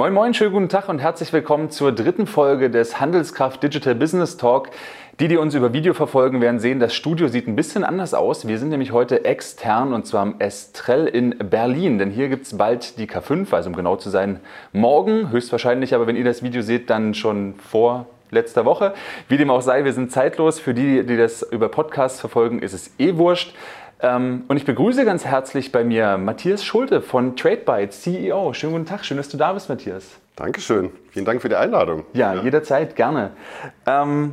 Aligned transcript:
Moin 0.00 0.14
Moin, 0.14 0.32
schönen 0.32 0.54
guten 0.54 0.68
Tag 0.70 0.88
und 0.88 0.98
herzlich 0.98 1.30
willkommen 1.30 1.68
zur 1.68 1.92
dritten 1.92 2.26
Folge 2.26 2.70
des 2.70 3.00
Handelskraft 3.00 3.62
Digital 3.62 3.94
Business 3.94 4.38
Talk. 4.38 4.70
Die, 5.20 5.28
die 5.28 5.36
uns 5.36 5.54
über 5.54 5.74
Video 5.74 5.92
verfolgen, 5.92 6.40
werden 6.40 6.58
sehen, 6.58 6.80
das 6.80 6.94
Studio 6.94 7.28
sieht 7.28 7.46
ein 7.46 7.54
bisschen 7.54 7.84
anders 7.84 8.14
aus. 8.14 8.48
Wir 8.48 8.58
sind 8.58 8.70
nämlich 8.70 8.92
heute 8.92 9.26
extern 9.26 9.92
und 9.92 10.06
zwar 10.06 10.22
am 10.22 10.36
Estrell 10.38 11.06
in 11.06 11.36
Berlin, 11.50 11.98
denn 11.98 12.10
hier 12.10 12.30
gibt 12.30 12.46
es 12.46 12.56
bald 12.56 12.98
die 12.98 13.06
K5, 13.06 13.52
also 13.52 13.68
um 13.68 13.76
genau 13.76 13.96
zu 13.96 14.08
sein, 14.08 14.40
morgen, 14.72 15.32
höchstwahrscheinlich, 15.32 15.94
aber 15.94 16.06
wenn 16.06 16.16
ihr 16.16 16.24
das 16.24 16.42
Video 16.42 16.62
seht, 16.62 16.88
dann 16.88 17.12
schon 17.12 17.56
vor 17.56 18.06
letzter 18.30 18.64
Woche. 18.64 18.94
Wie 19.28 19.36
dem 19.36 19.50
auch 19.50 19.60
sei, 19.60 19.84
wir 19.84 19.92
sind 19.92 20.10
zeitlos. 20.10 20.58
Für 20.60 20.72
die, 20.72 21.04
die 21.04 21.18
das 21.18 21.42
über 21.42 21.68
Podcasts 21.68 22.20
verfolgen, 22.20 22.60
ist 22.60 22.72
es 22.72 22.90
eh 22.98 23.18
wurscht. 23.18 23.54
Ähm, 24.02 24.44
und 24.48 24.56
ich 24.56 24.64
begrüße 24.64 25.04
ganz 25.04 25.24
herzlich 25.24 25.72
bei 25.72 25.84
mir 25.84 26.16
Matthias 26.16 26.64
Schulte 26.64 27.02
von 27.02 27.36
TradeByte, 27.36 27.90
CEO. 27.90 28.54
Schönen 28.54 28.72
guten 28.72 28.86
Tag, 28.86 29.04
schön, 29.04 29.18
dass 29.18 29.28
du 29.28 29.36
da 29.36 29.52
bist, 29.52 29.68
Matthias. 29.68 30.04
Dankeschön, 30.36 30.90
vielen 31.10 31.26
Dank 31.26 31.42
für 31.42 31.50
die 31.50 31.56
Einladung. 31.56 32.04
Ja, 32.14 32.34
ja. 32.34 32.42
jederzeit, 32.42 32.96
gerne. 32.96 33.32
Ähm, 33.86 34.32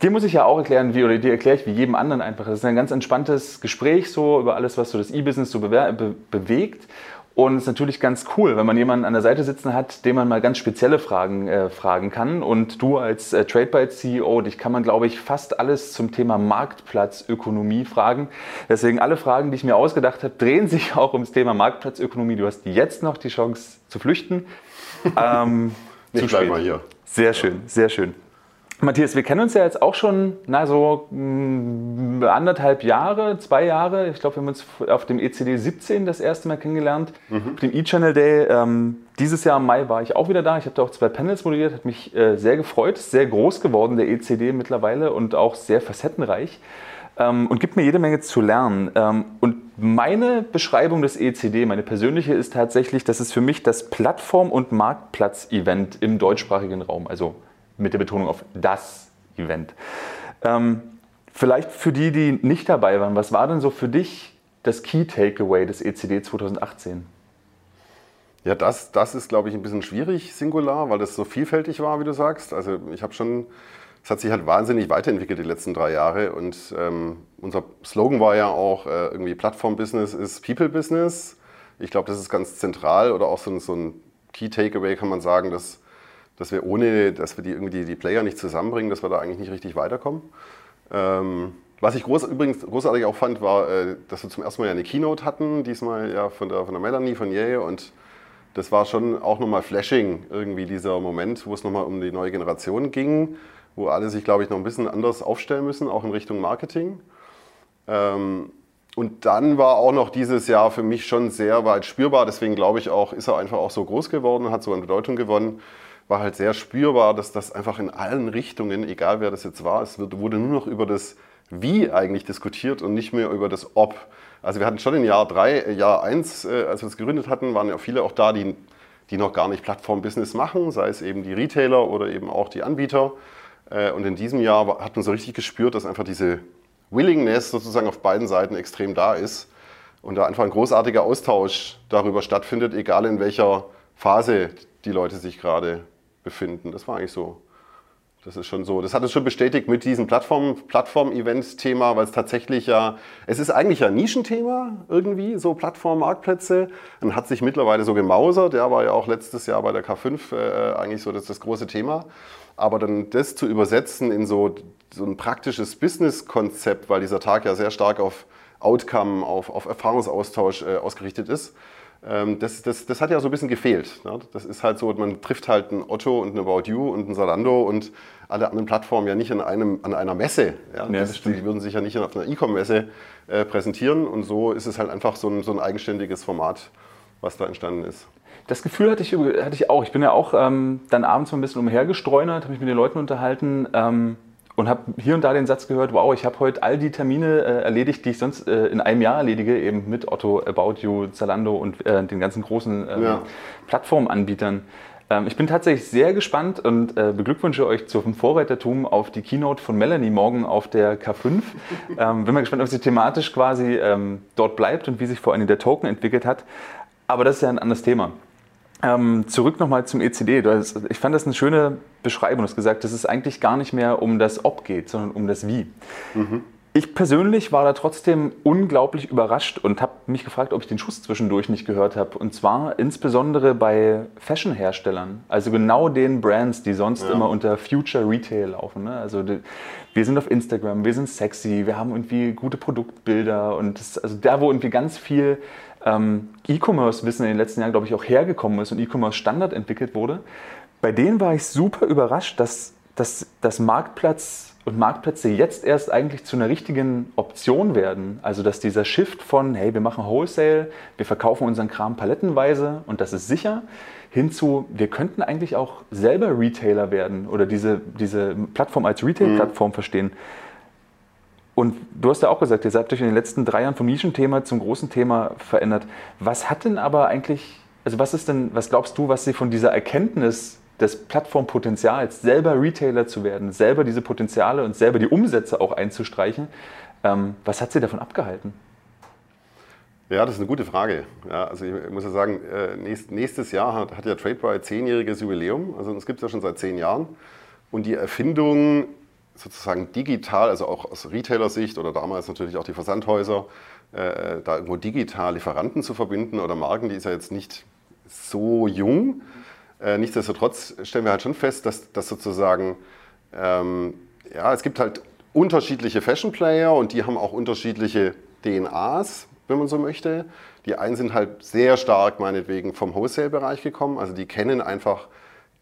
dir 0.00 0.10
muss 0.10 0.24
ich 0.24 0.32
ja 0.32 0.44
auch 0.44 0.56
erklären, 0.56 0.94
wie, 0.94 1.04
oder 1.04 1.18
dir 1.18 1.32
erkläre 1.32 1.56
ich 1.56 1.66
wie 1.66 1.72
jedem 1.72 1.94
anderen 1.94 2.22
einfach. 2.22 2.46
Das 2.46 2.60
ist 2.60 2.64
ein 2.64 2.76
ganz 2.76 2.92
entspanntes 2.92 3.60
Gespräch 3.60 4.10
so 4.10 4.40
über 4.40 4.54
alles, 4.54 4.78
was 4.78 4.90
so 4.90 4.96
das 4.96 5.10
E-Business 5.10 5.50
so 5.50 5.60
be 5.60 6.14
bewegt. 6.30 6.88
Und 7.34 7.56
es 7.56 7.62
ist 7.62 7.66
natürlich 7.66 7.98
ganz 7.98 8.26
cool, 8.36 8.56
wenn 8.56 8.64
man 8.64 8.76
jemanden 8.76 9.04
an 9.04 9.12
der 9.12 9.22
Seite 9.22 9.42
sitzen 9.42 9.74
hat, 9.74 10.04
dem 10.04 10.14
man 10.14 10.28
mal 10.28 10.40
ganz 10.40 10.56
spezielle 10.56 11.00
Fragen 11.00 11.48
äh, 11.48 11.68
fragen 11.68 12.10
kann. 12.10 12.44
Und 12.44 12.80
du 12.80 12.98
als 12.98 13.32
äh, 13.32 13.44
TradeByte-CEO, 13.44 14.40
dich 14.42 14.56
kann 14.56 14.70
man, 14.70 14.84
glaube 14.84 15.08
ich, 15.08 15.18
fast 15.18 15.58
alles 15.58 15.92
zum 15.92 16.12
Thema 16.12 16.38
Marktplatzökonomie 16.38 17.86
fragen. 17.86 18.28
Deswegen 18.68 19.00
alle 19.00 19.16
Fragen, 19.16 19.50
die 19.50 19.56
ich 19.56 19.64
mir 19.64 19.74
ausgedacht 19.74 20.22
habe, 20.22 20.34
drehen 20.38 20.68
sich 20.68 20.94
auch 20.94 21.12
ums 21.12 21.32
Thema 21.32 21.54
Marktplatzökonomie. 21.54 22.36
Du 22.36 22.46
hast 22.46 22.66
jetzt 22.66 23.02
noch 23.02 23.16
die 23.16 23.28
Chance 23.28 23.78
zu 23.88 23.98
flüchten. 23.98 24.46
Ähm, 25.18 25.74
ich 26.14 26.26
bleib 26.26 26.48
mal 26.48 26.62
hier. 26.62 26.80
Sehr 27.04 27.34
schön, 27.34 27.60
sehr 27.66 27.90
schön. 27.90 28.14
Matthias, 28.80 29.14
wir 29.14 29.22
kennen 29.22 29.40
uns 29.40 29.54
ja 29.54 29.64
jetzt 29.64 29.80
auch 29.80 29.94
schon, 29.94 30.36
na 30.46 30.66
so 30.66 31.06
mh, 31.10 32.20
mm, 32.20 32.24
anderthalb 32.24 32.82
Jahre, 32.82 33.38
zwei 33.38 33.64
Jahre. 33.64 34.08
Ich 34.08 34.20
glaube, 34.20 34.36
wir 34.36 34.40
haben 34.40 34.48
uns 34.48 34.66
auf 34.86 35.06
dem 35.06 35.18
ECD 35.18 35.56
17 35.56 36.06
das 36.06 36.20
erste 36.20 36.48
Mal 36.48 36.56
kennengelernt, 36.56 37.12
mhm. 37.28 37.52
auf 37.54 37.60
dem 37.60 37.74
E-Channel 37.74 38.12
Day. 38.12 38.46
Ähm, 38.48 38.96
dieses 39.18 39.44
Jahr 39.44 39.58
im 39.58 39.66
Mai 39.66 39.88
war 39.88 40.02
ich 40.02 40.16
auch 40.16 40.28
wieder 40.28 40.42
da. 40.42 40.58
Ich 40.58 40.64
habe 40.64 40.74
da 40.74 40.82
auch 40.82 40.90
zwei 40.90 41.08
Panels 41.08 41.44
moderiert, 41.44 41.72
hat 41.72 41.84
mich 41.84 42.14
äh, 42.14 42.36
sehr 42.36 42.56
gefreut. 42.56 42.98
Sehr 42.98 43.26
groß 43.26 43.60
geworden, 43.60 43.96
der 43.96 44.08
ECD 44.08 44.52
mittlerweile 44.52 45.12
und 45.12 45.34
auch 45.34 45.54
sehr 45.54 45.80
facettenreich. 45.80 46.58
Ähm, 47.16 47.46
und 47.46 47.60
gibt 47.60 47.76
mir 47.76 47.84
jede 47.84 48.00
Menge 48.00 48.20
zu 48.20 48.40
lernen. 48.40 48.90
Ähm, 48.96 49.24
und 49.40 49.78
meine 49.78 50.42
Beschreibung 50.42 51.00
des 51.00 51.16
ECD, 51.16 51.64
meine 51.64 51.82
persönliche, 51.82 52.34
ist 52.34 52.52
tatsächlich, 52.54 53.04
das 53.04 53.20
ist 53.20 53.32
für 53.32 53.40
mich 53.40 53.62
das 53.62 53.88
Plattform- 53.88 54.50
und 54.50 54.72
Marktplatz-Event 54.72 55.98
im 56.00 56.18
deutschsprachigen 56.18 56.82
Raum. 56.82 57.06
Also 57.06 57.36
mit 57.76 57.92
der 57.92 57.98
Betonung 57.98 58.28
auf 58.28 58.44
das 58.54 59.08
Event. 59.36 59.74
Ähm, 60.42 60.82
vielleicht 61.32 61.70
für 61.70 61.92
die, 61.92 62.12
die 62.12 62.38
nicht 62.42 62.68
dabei 62.68 63.00
waren, 63.00 63.16
was 63.16 63.32
war 63.32 63.48
denn 63.48 63.60
so 63.60 63.70
für 63.70 63.88
dich 63.88 64.36
das 64.62 64.82
Key 64.82 65.04
Takeaway 65.04 65.66
des 65.66 65.82
ECD 65.82 66.22
2018? 66.22 67.06
Ja, 68.44 68.54
das, 68.54 68.92
das 68.92 69.14
ist, 69.14 69.28
glaube 69.28 69.48
ich, 69.48 69.54
ein 69.54 69.62
bisschen 69.62 69.82
schwierig, 69.82 70.34
singular, 70.34 70.90
weil 70.90 70.98
das 70.98 71.16
so 71.16 71.24
vielfältig 71.24 71.80
war, 71.80 71.98
wie 71.98 72.04
du 72.04 72.12
sagst. 72.12 72.52
Also 72.52 72.78
ich 72.92 73.02
habe 73.02 73.14
schon, 73.14 73.46
es 74.02 74.10
hat 74.10 74.20
sich 74.20 74.30
halt 74.30 74.46
wahnsinnig 74.46 74.90
weiterentwickelt 74.90 75.38
die 75.38 75.44
letzten 75.44 75.72
drei 75.72 75.92
Jahre 75.92 76.32
und 76.32 76.74
ähm, 76.78 77.16
unser 77.40 77.64
Slogan 77.84 78.20
war 78.20 78.36
ja 78.36 78.48
auch 78.48 78.86
äh, 78.86 79.06
irgendwie 79.06 79.34
Plattform-Business 79.34 80.12
ist 80.12 80.44
People-Business. 80.44 81.38
Ich 81.78 81.90
glaube, 81.90 82.06
das 82.06 82.20
ist 82.20 82.28
ganz 82.28 82.56
zentral 82.56 83.12
oder 83.12 83.26
auch 83.26 83.38
so 83.38 83.50
ein, 83.50 83.60
so 83.60 83.74
ein 83.74 83.94
Key 84.34 84.50
Takeaway 84.50 84.94
kann 84.96 85.08
man 85.08 85.22
sagen, 85.22 85.50
dass 85.50 85.80
dass 86.36 86.52
wir 86.52 86.64
ohne, 86.64 87.12
dass 87.12 87.36
wir 87.36 87.44
die, 87.44 87.50
irgendwie 87.50 87.84
die 87.84 87.96
Player 87.96 88.22
nicht 88.22 88.38
zusammenbringen, 88.38 88.90
dass 88.90 89.02
wir 89.02 89.08
da 89.08 89.18
eigentlich 89.18 89.38
nicht 89.38 89.50
richtig 89.50 89.76
weiterkommen. 89.76 90.22
Ähm, 90.90 91.52
was 91.80 91.94
ich 91.94 92.04
groß, 92.04 92.24
übrigens 92.24 92.64
großartig 92.64 93.04
auch 93.04 93.14
fand, 93.14 93.40
war, 93.40 93.68
äh, 93.68 93.96
dass 94.08 94.22
wir 94.22 94.30
zum 94.30 94.42
ersten 94.42 94.62
Mal 94.62 94.66
ja 94.66 94.72
eine 94.72 94.82
Keynote 94.82 95.24
hatten, 95.24 95.64
diesmal 95.64 96.12
ja 96.12 96.30
von 96.30 96.48
der, 96.48 96.64
von 96.64 96.74
der 96.74 96.80
Melanie 96.80 97.14
von 97.14 97.30
Yale 97.30 97.60
und 97.60 97.92
das 98.54 98.70
war 98.70 98.84
schon 98.86 99.20
auch 99.20 99.40
nochmal 99.40 99.62
flashing, 99.62 100.26
irgendwie 100.30 100.64
dieser 100.64 101.00
Moment, 101.00 101.44
wo 101.46 101.54
es 101.54 101.64
nochmal 101.64 101.84
um 101.84 102.00
die 102.00 102.12
neue 102.12 102.30
Generation 102.30 102.92
ging, 102.92 103.36
wo 103.74 103.88
alle 103.88 104.10
sich, 104.10 104.24
glaube 104.24 104.44
ich, 104.44 104.50
noch 104.50 104.56
ein 104.56 104.62
bisschen 104.62 104.88
anders 104.88 105.22
aufstellen 105.22 105.64
müssen, 105.64 105.88
auch 105.88 106.04
in 106.04 106.12
Richtung 106.12 106.40
Marketing. 106.40 107.00
Ähm, 107.88 108.50
und 108.96 109.26
dann 109.26 109.58
war 109.58 109.76
auch 109.76 109.90
noch 109.90 110.10
dieses 110.10 110.46
Jahr 110.46 110.70
für 110.70 110.84
mich 110.84 111.06
schon 111.06 111.30
sehr 111.30 111.64
weit 111.64 111.84
spürbar, 111.84 112.26
deswegen 112.26 112.54
glaube 112.54 112.78
ich 112.78 112.90
auch, 112.90 113.12
ist 113.12 113.26
er 113.26 113.36
einfach 113.36 113.58
auch 113.58 113.72
so 113.72 113.84
groß 113.84 114.08
geworden, 114.08 114.50
hat 114.50 114.62
so 114.62 114.72
an 114.72 114.80
Bedeutung 114.80 115.16
gewonnen, 115.16 115.60
war 116.08 116.20
halt 116.20 116.36
sehr 116.36 116.54
spürbar, 116.54 117.14
dass 117.14 117.32
das 117.32 117.52
einfach 117.52 117.78
in 117.78 117.90
allen 117.90 118.28
Richtungen, 118.28 118.88
egal 118.88 119.20
wer 119.20 119.30
das 119.30 119.44
jetzt 119.44 119.64
war, 119.64 119.82
es 119.82 119.98
wurde 119.98 120.38
nur 120.38 120.60
noch 120.60 120.66
über 120.66 120.86
das 120.86 121.16
Wie 121.50 121.90
eigentlich 121.90 122.24
diskutiert 122.24 122.82
und 122.82 122.94
nicht 122.94 123.12
mehr 123.12 123.30
über 123.30 123.48
das 123.48 123.76
Ob. 123.76 123.94
Also 124.42 124.60
wir 124.60 124.66
hatten 124.66 124.78
schon 124.78 124.94
in 124.94 125.04
Jahr 125.04 125.26
3, 125.26 125.72
Jahr 125.72 126.02
1, 126.02 126.44
äh, 126.44 126.64
als 126.64 126.82
wir 126.82 126.88
es 126.88 126.96
gegründet 126.96 127.28
hatten, 127.28 127.54
waren 127.54 127.68
ja 127.68 127.78
viele 127.78 128.02
auch 128.02 128.12
da, 128.12 128.32
die, 128.32 128.54
die 129.10 129.16
noch 129.16 129.32
gar 129.32 129.48
nicht 129.48 129.62
Plattform-Business 129.62 130.34
machen, 130.34 130.70
sei 130.70 130.88
es 130.88 131.00
eben 131.00 131.22
die 131.22 131.32
Retailer 131.32 131.88
oder 131.88 132.08
eben 132.08 132.28
auch 132.28 132.48
die 132.48 132.62
Anbieter. 132.62 133.12
Äh, 133.70 133.90
und 133.92 134.04
in 134.04 134.16
diesem 134.16 134.40
Jahr 134.40 134.80
hat 134.80 134.96
man 134.96 135.02
so 135.02 135.12
richtig 135.12 135.34
gespürt, 135.34 135.74
dass 135.74 135.86
einfach 135.86 136.04
diese 136.04 136.40
Willingness 136.90 137.50
sozusagen 137.50 137.86
auf 137.86 138.00
beiden 138.00 138.28
Seiten 138.28 138.54
extrem 138.54 138.94
da 138.94 139.14
ist 139.14 139.48
und 140.02 140.16
da 140.16 140.26
einfach 140.26 140.44
ein 140.44 140.50
großartiger 140.50 141.02
Austausch 141.02 141.78
darüber 141.88 142.20
stattfindet, 142.20 142.74
egal 142.74 143.06
in 143.06 143.20
welcher 143.20 143.64
Phase 143.96 144.50
die 144.84 144.92
Leute 144.92 145.16
sich 145.16 145.40
gerade 145.40 145.84
befinden. 146.24 146.72
Das 146.72 146.88
war 146.88 146.96
eigentlich 146.96 147.12
so. 147.12 147.40
Das 148.24 148.38
ist 148.38 148.46
schon 148.46 148.64
so. 148.64 148.80
Das 148.80 148.94
hat 148.94 149.02
es 149.02 149.12
schon 149.12 149.22
bestätigt 149.22 149.68
mit 149.68 149.84
diesem 149.84 150.06
Plattform-Event-Thema, 150.06 151.94
weil 151.94 152.04
es 152.04 152.10
tatsächlich 152.10 152.66
ja, 152.66 152.96
es 153.26 153.38
ist 153.38 153.50
eigentlich 153.50 153.84
ein 153.84 153.94
Nischenthema 153.94 154.86
irgendwie, 154.88 155.38
so 155.38 155.52
Plattform-Marktplätze. 155.52 156.68
Und 157.02 157.14
hat 157.14 157.28
sich 157.28 157.42
mittlerweile 157.42 157.84
so 157.84 157.92
gemausert. 157.92 158.54
Der 158.54 158.70
war 158.70 158.82
ja 158.82 158.92
auch 158.92 159.06
letztes 159.06 159.44
Jahr 159.44 159.62
bei 159.62 159.72
der 159.72 159.84
K5 159.84 160.34
äh, 160.34 160.72
eigentlich 160.74 161.02
so 161.02 161.12
das, 161.12 161.26
das 161.26 161.38
große 161.38 161.66
Thema. 161.66 162.06
Aber 162.56 162.78
dann 162.78 163.10
das 163.10 163.36
zu 163.36 163.46
übersetzen 163.46 164.10
in 164.10 164.26
so, 164.26 164.54
so 164.92 165.04
ein 165.04 165.18
praktisches 165.18 165.76
Business-Konzept, 165.76 166.88
weil 166.88 167.02
dieser 167.02 167.20
Tag 167.20 167.44
ja 167.44 167.54
sehr 167.54 167.70
stark 167.70 168.00
auf 168.00 168.24
Outcome, 168.58 169.26
auf, 169.26 169.50
auf 169.50 169.66
Erfahrungsaustausch 169.66 170.62
äh, 170.62 170.76
ausgerichtet 170.76 171.28
ist, 171.28 171.54
das, 172.38 172.62
das, 172.62 172.84
das 172.86 173.00
hat 173.00 173.10
ja 173.10 173.18
so 173.20 173.28
ein 173.28 173.30
bisschen 173.30 173.48
gefehlt. 173.48 174.04
Ne? 174.04 174.18
Das 174.32 174.44
ist 174.44 174.62
halt 174.62 174.78
so, 174.78 174.92
man 174.92 175.22
trifft 175.22 175.48
halt 175.48 175.72
ein 175.72 175.84
Otto 175.88 176.20
und 176.20 176.34
ein 176.34 176.38
About 176.38 176.62
You 176.66 176.90
und 176.90 177.08
ein 177.08 177.14
Salando 177.14 177.62
und 177.62 177.92
alle 178.28 178.48
anderen 178.48 178.66
Plattformen 178.66 179.06
ja 179.06 179.14
nicht 179.14 179.32
an, 179.32 179.40
einem, 179.40 179.80
an 179.82 179.94
einer 179.94 180.14
Messe. 180.14 180.54
Ja? 180.74 180.86
Ja, 180.86 181.00
das, 181.00 181.22
die 181.22 181.44
würden 181.44 181.60
sich 181.60 181.74
ja 181.74 181.80
nicht 181.80 181.96
auf 181.98 182.14
einer 182.16 182.26
E-Com-Messe 182.26 182.88
äh, 183.26 183.44
präsentieren 183.44 184.06
und 184.06 184.24
so 184.24 184.52
ist 184.52 184.66
es 184.66 184.78
halt 184.78 184.90
einfach 184.90 185.16
so 185.16 185.28
ein, 185.28 185.42
so 185.42 185.52
ein 185.52 185.60
eigenständiges 185.60 186.24
Format, 186.24 186.70
was 187.20 187.36
da 187.36 187.46
entstanden 187.46 187.84
ist. 187.84 188.06
Das 188.46 188.62
Gefühl 188.62 188.90
hatte 188.90 189.02
ich, 189.02 189.12
hatte 189.14 189.54
ich 189.54 189.70
auch. 189.70 189.82
Ich 189.84 189.92
bin 189.92 190.02
ja 190.02 190.10
auch 190.10 190.34
ähm, 190.36 190.80
dann 190.90 191.04
abends 191.04 191.32
mal 191.32 191.38
ein 191.38 191.40
bisschen 191.40 191.60
umhergestreunert, 191.60 192.42
habe 192.42 192.52
mich 192.52 192.60
mit 192.60 192.68
den 192.68 192.76
Leuten 192.76 192.98
unterhalten. 192.98 193.66
Ähm, 193.72 194.16
und 194.56 194.68
habe 194.68 194.82
hier 194.98 195.14
und 195.14 195.22
da 195.24 195.32
den 195.32 195.46
Satz 195.46 195.66
gehört, 195.66 195.92
wow, 195.92 196.14
ich 196.14 196.24
habe 196.24 196.38
heute 196.40 196.62
all 196.62 196.78
die 196.78 196.90
Termine 196.90 197.40
äh, 197.40 197.62
erledigt, 197.62 198.04
die 198.04 198.10
ich 198.10 198.18
sonst 198.18 198.46
äh, 198.46 198.66
in 198.66 198.80
einem 198.80 199.02
Jahr 199.02 199.18
erledige, 199.18 199.58
eben 199.58 199.88
mit 199.88 200.10
Otto, 200.10 200.42
About 200.44 200.74
You, 200.80 201.08
Zalando 201.08 201.56
und 201.56 201.84
äh, 201.86 202.04
den 202.04 202.20
ganzen 202.20 202.42
großen 202.42 202.88
ähm, 202.88 203.02
ja. 203.02 203.22
Plattformanbietern. 203.66 204.62
Ähm, 205.10 205.26
ich 205.26 205.36
bin 205.36 205.46
tatsächlich 205.46 205.88
sehr 205.88 206.14
gespannt 206.14 206.60
und 206.60 206.96
äh, 206.96 207.12
beglückwünsche 207.12 207.66
euch 207.66 207.88
zum 207.88 208.14
Vorreitertum 208.14 208.86
auf 208.86 209.10
die 209.10 209.22
Keynote 209.22 209.62
von 209.62 209.76
Melanie 209.76 210.10
morgen 210.10 210.44
auf 210.44 210.68
der 210.68 211.00
K5. 211.00 211.42
ähm, 211.98 212.24
bin 212.24 212.34
mal 212.34 212.40
gespannt, 212.40 212.62
ob 212.62 212.68
sie 212.68 212.78
thematisch 212.78 213.32
quasi 213.32 213.76
ähm, 213.76 214.22
dort 214.36 214.56
bleibt 214.56 214.86
und 214.86 215.00
wie 215.00 215.06
sich 215.06 215.18
vor 215.18 215.32
allem 215.32 215.46
der 215.46 215.58
Token 215.58 215.88
entwickelt 215.88 216.24
hat. 216.24 216.44
Aber 217.06 217.24
das 217.24 217.36
ist 217.36 217.42
ja 217.42 217.48
ein 217.48 217.58
anderes 217.58 217.82
Thema. 217.82 218.12
Ähm, 218.84 219.26
zurück 219.28 219.60
nochmal 219.60 219.86
zum 219.86 220.02
ECD. 220.02 220.42
Hast, 220.44 220.78
ich 220.90 220.98
fand 220.98 221.14
das 221.14 221.24
eine 221.24 221.32
schöne 221.34 221.78
Beschreibung. 222.02 222.38
Du 222.38 222.42
hast 222.44 222.54
gesagt, 222.56 222.84
dass 222.84 222.92
es 222.92 223.06
eigentlich 223.06 223.40
gar 223.40 223.56
nicht 223.56 223.72
mehr 223.72 224.02
um 224.02 224.18
das 224.18 224.44
Ob 224.44 224.64
geht, 224.64 224.90
sondern 224.90 225.12
um 225.12 225.26
das 225.26 225.46
Wie. 225.46 225.66
Mhm. 226.12 226.42
Ich 226.76 226.92
persönlich 226.92 227.52
war 227.52 227.64
da 227.64 227.72
trotzdem 227.72 228.32
unglaublich 228.42 229.08
überrascht 229.08 229.58
und 229.58 229.80
habe 229.80 229.92
mich 230.06 230.24
gefragt, 230.24 230.52
ob 230.52 230.60
ich 230.60 230.66
den 230.66 230.76
Schuss 230.76 231.02
zwischendurch 231.02 231.48
nicht 231.48 231.66
gehört 231.66 231.94
habe. 231.94 232.18
Und 232.18 232.34
zwar 232.34 232.78
insbesondere 232.80 233.54
bei 233.54 234.06
Fashion-Herstellern, 234.18 235.22
also 235.28 235.52
genau 235.52 235.88
den 235.88 236.20
Brands, 236.20 236.64
die 236.64 236.74
sonst 236.74 237.04
ja. 237.04 237.12
immer 237.12 237.28
unter 237.28 237.56
Future 237.56 238.06
Retail 238.10 238.46
laufen. 238.50 238.84
Ne? 238.84 238.96
Also 238.96 239.22
die, 239.22 239.38
wir 239.94 240.04
sind 240.04 240.18
auf 240.18 240.28
Instagram, 240.28 240.84
wir 240.84 240.92
sind 240.92 241.08
sexy, 241.08 241.64
wir 241.64 241.78
haben 241.78 241.90
irgendwie 241.90 242.32
gute 242.32 242.56
Produktbilder 242.56 243.56
und 243.56 243.78
das, 243.78 243.96
also 243.96 244.16
da, 244.20 244.40
wo 244.40 244.50
irgendwie 244.50 244.70
ganz 244.70 244.98
viel 244.98 245.38
ähm, 245.84 246.30
E-Commerce-Wissen 246.46 247.24
in 247.24 247.32
den 247.32 247.38
letzten 247.38 247.60
Jahren, 247.60 247.72
glaube 247.72 247.86
ich, 247.86 247.94
auch 247.94 248.04
hergekommen 248.04 248.58
ist 248.60 248.72
und 248.72 248.78
E-Commerce-Standard 248.78 249.52
entwickelt 249.52 249.94
wurde, 249.94 250.20
bei 250.80 250.92
denen 250.92 251.20
war 251.20 251.34
ich 251.34 251.44
super 251.46 251.86
überrascht, 251.86 252.38
dass, 252.40 252.74
dass, 252.94 253.26
dass 253.40 253.58
Marktplatz 253.58 254.54
und 254.64 254.78
Marktplätze 254.78 255.28
jetzt 255.28 255.64
erst 255.64 255.92
eigentlich 255.92 256.24
zu 256.24 256.36
einer 256.36 256.48
richtigen 256.48 257.12
Option 257.16 257.74
werden. 257.74 258.18
Also 258.22 258.42
dass 258.42 258.60
dieser 258.60 258.84
Shift 258.84 259.22
von, 259.22 259.54
hey, 259.54 259.74
wir 259.74 259.80
machen 259.80 260.04
Wholesale, 260.04 260.70
wir 260.96 261.06
verkaufen 261.06 261.46
unseren 261.46 261.68
Kram 261.68 261.96
palettenweise 261.96 262.82
und 262.86 263.00
das 263.00 263.12
ist 263.12 263.28
sicher, 263.28 263.62
hinzu, 264.10 264.66
wir 264.72 264.88
könnten 264.88 265.22
eigentlich 265.22 265.56
auch 265.56 265.82
selber 265.90 266.38
Retailer 266.38 266.90
werden 266.90 267.26
oder 267.26 267.46
diese, 267.46 267.80
diese 267.98 268.34
Plattform 268.54 268.86
als 268.86 269.04
Retail-Plattform 269.04 269.70
mhm. 269.70 269.74
verstehen. 269.74 270.12
Und 271.54 271.76
du 271.94 272.10
hast 272.10 272.22
ja 272.22 272.28
auch 272.28 272.40
gesagt, 272.40 272.64
ihr 272.64 272.70
seid 272.70 272.92
euch 272.92 273.00
in 273.00 273.06
den 273.06 273.14
letzten 273.14 273.44
drei 273.44 273.62
Jahren 273.62 273.74
vom 273.74 273.86
Nischenthema 273.86 274.44
zum 274.44 274.58
großen 274.58 274.90
Thema 274.90 275.32
verändert. 275.38 275.86
Was 276.18 276.50
hat 276.50 276.64
denn 276.64 276.78
aber 276.78 277.06
eigentlich, 277.06 277.60
also 277.84 277.98
was 277.98 278.12
ist 278.12 278.28
denn, 278.28 278.50
was 278.54 278.70
glaubst 278.70 278.98
du, 278.98 279.08
was 279.08 279.24
sie 279.24 279.32
von 279.32 279.50
dieser 279.50 279.72
Erkenntnis 279.72 280.58
des 280.80 281.04
Plattformpotenzials, 281.04 282.22
selber 282.22 282.60
Retailer 282.60 283.06
zu 283.06 283.22
werden, 283.22 283.52
selber 283.52 283.84
diese 283.84 284.02
Potenziale 284.02 284.64
und 284.64 284.74
selber 284.74 284.98
die 284.98 285.06
Umsätze 285.06 285.60
auch 285.60 285.72
einzustreichen, 285.72 286.48
ähm, 287.04 287.36
was 287.44 287.60
hat 287.60 287.70
sie 287.70 287.80
davon 287.80 288.00
abgehalten? 288.00 288.52
Ja, 290.10 290.26
das 290.26 290.34
ist 290.34 290.40
eine 290.40 290.48
gute 290.48 290.64
Frage. 290.64 291.04
Ja, 291.28 291.46
also 291.46 291.64
ich 291.64 291.90
muss 291.90 292.04
ja 292.04 292.10
sagen, 292.10 292.40
äh, 292.44 292.76
nächstes 293.10 293.52
Jahr 293.52 293.72
hat, 293.72 293.96
hat 293.96 294.04
ja 294.04 294.14
TradeBuy 294.14 294.60
zehnjähriges 294.60 295.20
Jubiläum. 295.20 295.74
Also 295.78 295.92
uns 295.92 296.04
gibt 296.04 296.18
es 296.18 296.22
ja 296.22 296.28
schon 296.28 296.40
seit 296.40 296.58
zehn 296.58 296.76
Jahren. 296.76 297.08
Und 297.70 297.86
die 297.86 297.94
Erfindung 297.94 298.86
sozusagen 299.34 299.92
digital, 299.92 300.48
also 300.48 300.66
auch 300.66 300.84
aus 300.90 301.10
Retailer-Sicht 301.10 301.78
oder 301.78 301.92
damals 301.92 302.28
natürlich 302.28 302.56
auch 302.56 302.64
die 302.64 302.72
Versandhäuser, 302.72 303.46
äh, 303.92 304.40
da 304.44 304.56
irgendwo 304.56 304.76
digital 304.76 305.34
Lieferanten 305.34 305.82
zu 305.82 305.94
verbinden 305.94 306.40
oder 306.40 306.54
Marken, 306.54 306.88
die 306.88 306.96
ist 306.96 307.04
ja 307.04 307.10
jetzt 307.10 307.32
nicht 307.32 307.64
so 308.08 308.66
jung. 308.66 309.22
Äh, 309.80 309.98
nichtsdestotrotz 309.98 310.74
stellen 310.82 311.04
wir 311.04 311.12
halt 311.12 311.22
schon 311.22 311.34
fest, 311.34 311.66
dass, 311.66 311.92
dass 311.92 312.08
sozusagen, 312.08 312.76
ähm, 313.32 313.94
ja, 314.32 314.52
es 314.52 314.62
gibt 314.62 314.78
halt 314.78 315.02
unterschiedliche 315.32 316.00
Fashion-Player 316.00 316.72
und 316.72 316.92
die 316.92 317.04
haben 317.04 317.16
auch 317.16 317.32
unterschiedliche 317.32 318.14
DNAs, 318.44 319.26
wenn 319.48 319.58
man 319.58 319.68
so 319.68 319.78
möchte. 319.78 320.26
Die 320.66 320.76
einen 320.76 320.96
sind 320.96 321.12
halt 321.12 321.44
sehr 321.44 321.76
stark 321.76 322.20
meinetwegen 322.20 322.72
vom 322.72 322.94
Wholesale-Bereich 322.94 323.62
gekommen, 323.62 323.98
also 323.98 324.12
die 324.12 324.26
kennen 324.26 324.60
einfach 324.60 325.08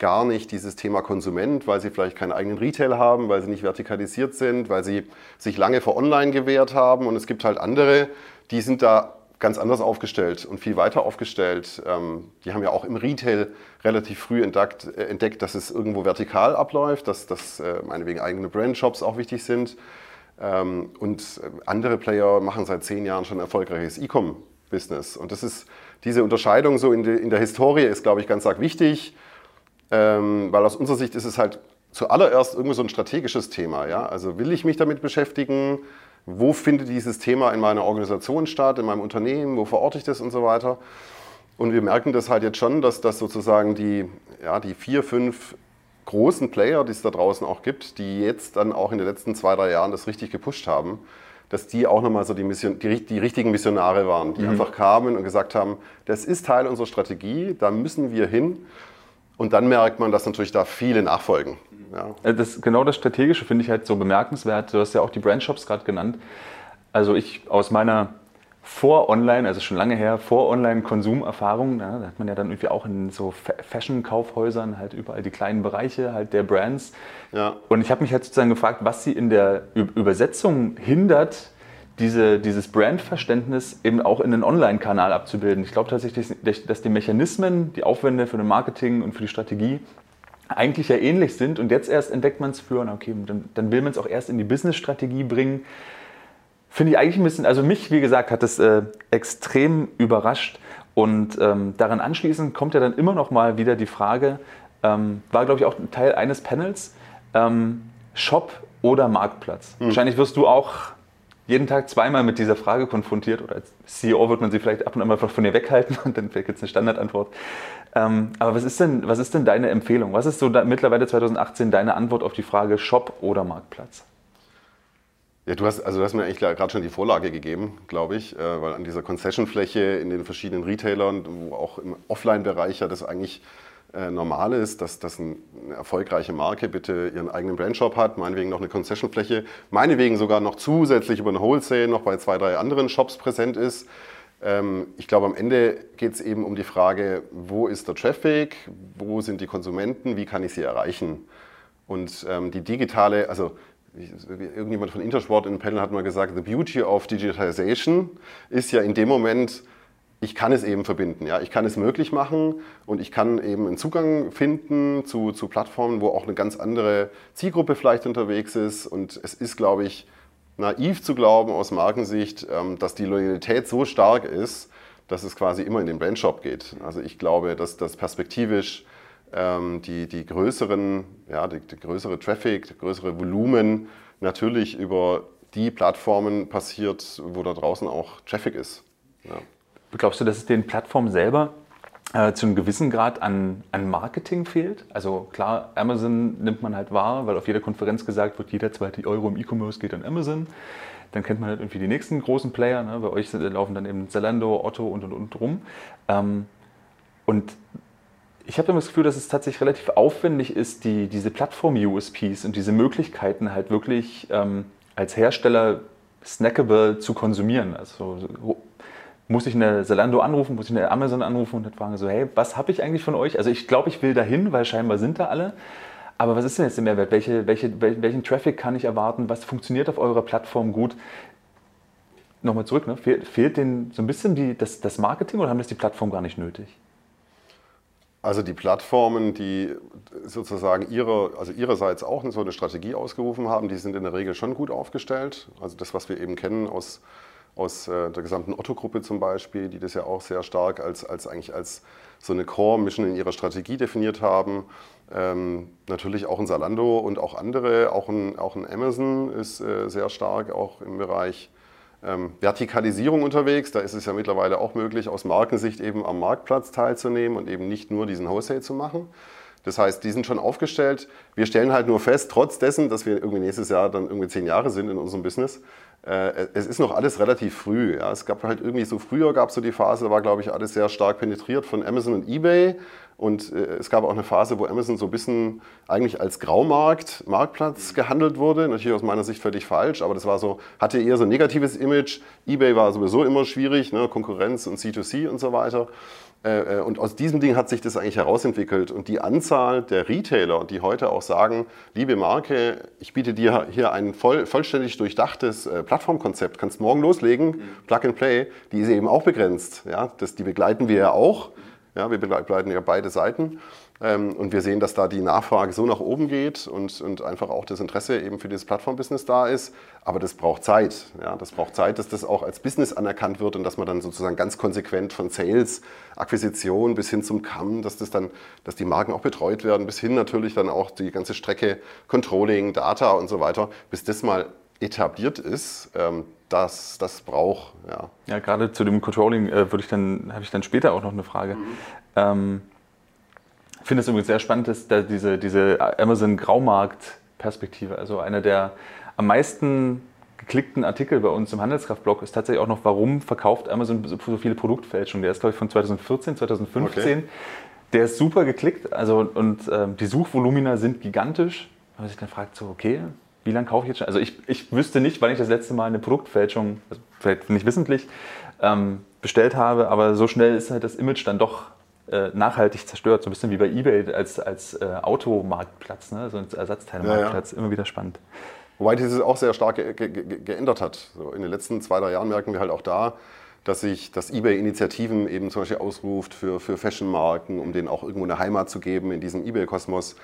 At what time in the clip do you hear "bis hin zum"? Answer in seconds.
326.96-327.42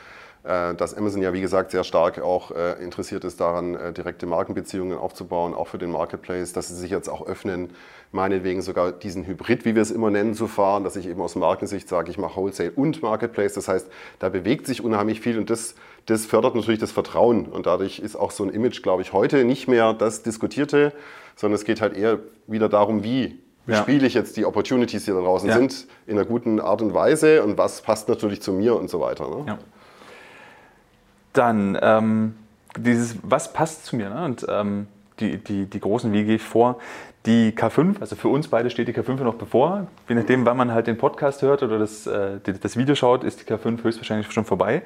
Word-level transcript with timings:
Äh, 0.49 0.75
dass 0.75 0.97
Amazon 0.97 1.21
ja, 1.21 1.35
wie 1.35 1.43
gesagt, 1.43 1.73
sehr 1.73 1.85
stark 1.85 2.23
auch 2.23 2.53
äh, 2.53 2.83
interessiert 2.83 3.23
ist 3.25 3.39
daran, 3.39 3.75
äh, 3.75 3.93
direkte 3.93 4.25
Markenbeziehungen 4.25 4.97
aufzubauen, 4.97 5.53
auch 5.53 5.67
für 5.67 5.77
den 5.77 5.91
Marketplace, 5.91 6.55
dass 6.55 6.69
sie 6.69 6.75
sich 6.75 6.91
jetzt 6.91 7.11
auch 7.11 7.27
öffnen, 7.27 7.69
meinetwegen 8.13 8.63
sogar 8.63 8.93
diesen 8.93 9.27
Hybrid, 9.27 9.67
wie 9.67 9.75
wir 9.75 9.83
es 9.83 9.91
immer 9.91 10.11
nennen, 10.11 10.33
zu 10.33 10.47
fahren, 10.47 10.85
dass 10.85 10.97
ich 10.97 11.07
eben 11.07 11.21
aus 11.21 11.35
Markensicht 11.35 11.87
sage, 11.87 12.11
ich 12.11 12.17
mache 12.17 12.37
Wholesale 12.37 12.71
und 12.71 13.03
Marketplace. 13.03 13.53
Das 13.53 13.69
heißt, 13.69 13.89
da 14.21 14.31
bewegt 14.31 14.67
sich 14.67 14.83
unheimlich 14.83 15.21
viel 15.21 15.37
und 15.37 15.51
das, 15.51 15.75
das 16.07 16.25
fördert 16.25 16.55
natürlich 16.55 16.81
das 16.81 16.93
Vertrauen. 16.93 17.45
Und 17.45 17.67
dadurch 17.67 17.99
ist 17.99 18.17
auch 18.17 18.31
so 18.31 18.43
ein 18.43 18.49
Image, 18.49 18.83
glaube 18.83 19.03
ich, 19.03 19.13
heute 19.13 19.45
nicht 19.45 19.69
mehr 19.69 19.93
das 19.93 20.23
Diskutierte, 20.23 20.95
sondern 21.37 21.57
es 21.57 21.67
geht 21.67 21.83
halt 21.83 21.95
eher 21.95 22.21
wieder 22.47 22.71
darum, 22.71 23.05
wie 23.05 23.39
ja. 23.67 23.83
spiele 23.83 24.07
ich 24.07 24.15
jetzt 24.15 24.39
die 24.39 24.47
Opportunities, 24.47 25.05
die 25.05 25.11
da 25.11 25.21
draußen 25.21 25.51
ja. 25.51 25.59
sind, 25.59 25.87
in 26.07 26.17
einer 26.17 26.27
guten 26.27 26.59
Art 26.59 26.81
und 26.81 26.95
Weise 26.95 27.43
und 27.43 27.59
was 27.59 27.83
passt 27.83 28.09
natürlich 28.09 28.41
zu 28.41 28.55
mir 28.55 28.77
und 28.77 28.89
so 28.89 28.99
weiter. 28.99 29.29
Ne? 29.29 29.45
Ja. 29.47 29.59
Dann 31.39 31.79
ähm, 31.81 32.35
dieses, 32.77 33.17
was 33.23 33.53
passt 33.53 33.87
zu 33.87 33.95
mir? 33.95 34.11
Ne? 34.11 34.25
Und 34.25 34.45
ähm, 34.49 34.89
die, 35.21 35.39
die, 35.39 35.67
die 35.67 35.81
großen, 35.81 36.13
wie 36.13 36.25
gehe 36.25 36.35
ich 36.35 36.43
vor? 36.43 36.79
Die 37.27 37.53
K5, 37.53 38.01
also 38.01 38.17
für 38.17 38.27
uns 38.27 38.49
beide 38.49 38.71
steht 38.71 38.89
die 38.89 38.93
K5 38.93 39.23
noch 39.23 39.35
bevor. 39.35 39.87
Je 40.09 40.17
nachdem, 40.17 40.47
wann 40.47 40.57
man 40.57 40.73
halt 40.73 40.89
den 40.89 40.99
Podcast 40.99 41.43
hört 41.43 41.63
oder 41.63 41.79
das, 41.79 42.09
äh, 42.09 42.41
das 42.61 42.77
Video 42.77 42.97
schaut, 42.97 43.23
ist 43.23 43.41
die 43.41 43.53
K5 43.53 43.85
höchstwahrscheinlich 43.85 44.33
schon 44.33 44.45
vorbei. 44.45 44.83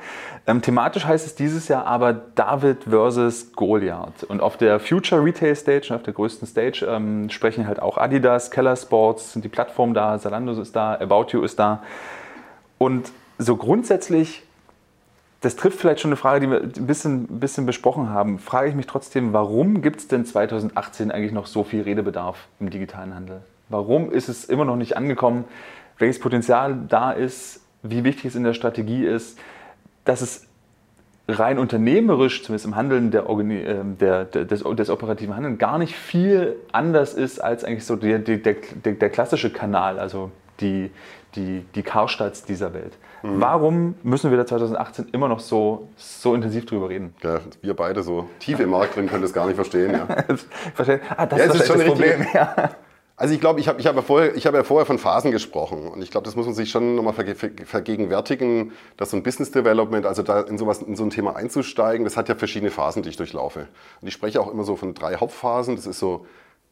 Ähm, 0.47 0.61
thematisch 0.61 1.07
heißt 1.07 1.27
es 1.27 1.37
dieses 1.37 1.69
Jahr 1.69 1.87
aber 1.87 2.13
David 2.13 2.85
versus 2.85 3.53
Goliath. 3.55 4.25
Und 4.25 4.43
auf 4.43 4.59
der 4.59 4.79
Future 4.79 5.25
Retail 5.25 5.57
Stage, 5.57 5.95
auf 5.95 6.03
der 6.03 6.13
größten 6.13 6.47
Stage, 6.47 6.87
ähm, 6.87 7.31
sprechen 7.31 7.67
halt 7.67 7.81
auch 7.81 7.97
Adidas, 7.97 8.51
Keller 8.51 8.77
Sports, 8.77 9.33
sind 9.33 9.43
die 9.43 9.49
Plattformen 9.49 9.95
da, 9.95 10.19
Zalando 10.19 10.53
ist 10.61 10.77
da, 10.77 10.99
About 11.01 11.29
You 11.31 11.43
ist 11.43 11.59
da. 11.59 11.83
Und 12.77 13.11
so 13.39 13.57
grundsätzlich 13.57 14.43
das 15.43 15.57
trifft 15.57 15.81
vielleicht 15.81 16.01
schon 16.01 16.11
eine 16.11 16.17
Frage, 16.17 16.47
die 16.47 16.51
wir 16.51 16.61
ein 16.63 16.87
bisschen, 16.87 17.25
ein 17.25 17.41
bisschen 17.41 17.67
besprochen 17.67 18.11
haben. 18.11 18.39
Frage 18.39 18.69
ich 18.69 18.77
mich 18.77 18.87
trotzdem, 18.87 19.33
warum 19.33 19.83
gibt 19.83 19.99
es 19.99 20.09
denn 20.09 20.25
2018 20.25 21.11
eigentlich 21.11 21.33
noch 21.33 21.47
so 21.47 21.65
viel 21.65 21.83
Redebedarf 21.83 22.47
im 22.61 22.71
digitalen 22.71 23.15
Handel? 23.15 23.43
Warum 23.69 24.13
ist 24.13 24.29
es 24.29 24.45
immer 24.45 24.65
noch 24.65 24.77
nicht 24.77 24.97
angekommen? 24.97 25.45
Welches 25.99 26.21
Potenzial 26.21 26.79
da 26.89 27.11
ist? 27.11 27.61
Wie 27.83 28.05
wichtig 28.05 28.27
es 28.27 28.37
in 28.37 28.45
der 28.45 28.55
Strategie 28.55 29.05
ist? 29.05 29.37
Dass 30.05 30.21
es 30.21 30.47
rein 31.27 31.59
unternehmerisch, 31.59 32.45
zumindest 32.45 32.67
im 32.67 32.77
Handeln 32.77 33.11
der, 33.11 33.29
ähm, 33.29 33.99
der, 33.99 34.25
des, 34.25 34.63
des, 34.63 34.91
operativen 34.91 35.35
Handelns, 35.35 35.59
gar 35.59 35.79
nicht 35.79 35.97
viel 35.97 36.55
anders 36.71 37.15
ist 37.15 37.41
als 37.41 37.65
eigentlich 37.65 37.85
so 37.85 37.97
der, 37.97 38.21
der, 38.21 38.39
der 38.39 39.11
klassische 39.11 39.51
Kanal, 39.51 39.99
also 39.99 40.31
die, 40.61 40.91
die, 41.35 41.65
die 41.75 41.83
Karstadts 41.83 42.45
dieser 42.45 42.75
Welt. 42.75 42.93
Mhm. 43.23 43.41
Warum 43.41 43.95
müssen 44.03 44.31
wir 44.31 44.39
da 44.39 44.47
2018 44.47 45.09
immer 45.13 45.29
noch 45.29 45.41
so, 45.41 45.89
so 45.97 46.35
intensiv 46.35 46.67
drüber 46.67 46.89
reden? 46.89 47.15
Ja, 47.23 47.41
wir 47.61 47.75
beide 47.75 48.03
so 48.03 48.29
tief 48.39 48.61
im 48.61 48.71
Markt 48.71 48.97
drin 48.97 49.09
können 49.09 49.23
das 49.23 49.33
gar 49.33 49.47
nicht 49.47 49.57
verstehen. 49.57 49.93
Ja. 49.93 50.07
Verstehen? 50.75 51.01
Ah, 51.17 51.27
das, 51.27 51.39
ja, 51.39 51.45
ist, 51.47 51.55
ist 51.55 51.67
schon 51.67 51.79
das 51.79 51.87
Problem. 51.87 52.27
Ja. 52.35 52.71
Also 53.17 53.35
ich 53.35 53.41
glaube, 53.41 53.61
ich 53.61 53.69
habe 53.69 53.81
ich 53.81 53.87
hab 53.87 53.95
ja, 53.95 54.03
vorher, 54.03 54.35
hab 54.35 54.55
ja 54.55 54.65
vorher 54.65 54.87
von 54.87 54.99
Phasen 54.99 55.31
gesprochen 55.31 55.87
und 55.87 56.03
ich 56.03 56.11
glaube, 56.11 56.25
das 56.25 56.35
muss 56.35 56.47
man 56.47 56.55
sich 56.57 56.71
schon 56.71 56.97
nochmal 56.97 57.13
vergegenwärtigen, 57.13 58.73
dass 58.97 59.11
so 59.11 59.17
ein 59.17 59.23
Business 59.23 59.53
Development, 59.53 60.07
also 60.07 60.23
da 60.23 60.41
in, 60.41 60.59
sowas, 60.59 60.83
in 60.83 60.97
so 60.97 61.05
ein 61.05 61.11
Thema 61.11 61.37
einzusteigen, 61.37 62.05
das 62.05 62.17
hat 62.17 62.29
ja 62.29 62.35
verschiedene 62.35 62.71
Phasen, 62.71 63.03
die 63.03 63.11
ich 63.11 63.17
durchlaufe. 63.17 63.69
Und 64.01 64.09
ich 64.09 64.15
spreche 64.15 64.41
auch 64.41 64.51
immer 64.51 64.65
so 64.65 64.77
von 64.77 64.95
drei 64.95 65.17
Hauptphasen. 65.17 65.77
Das 65.77 65.87
ist 65.87 65.99
so 65.99 66.27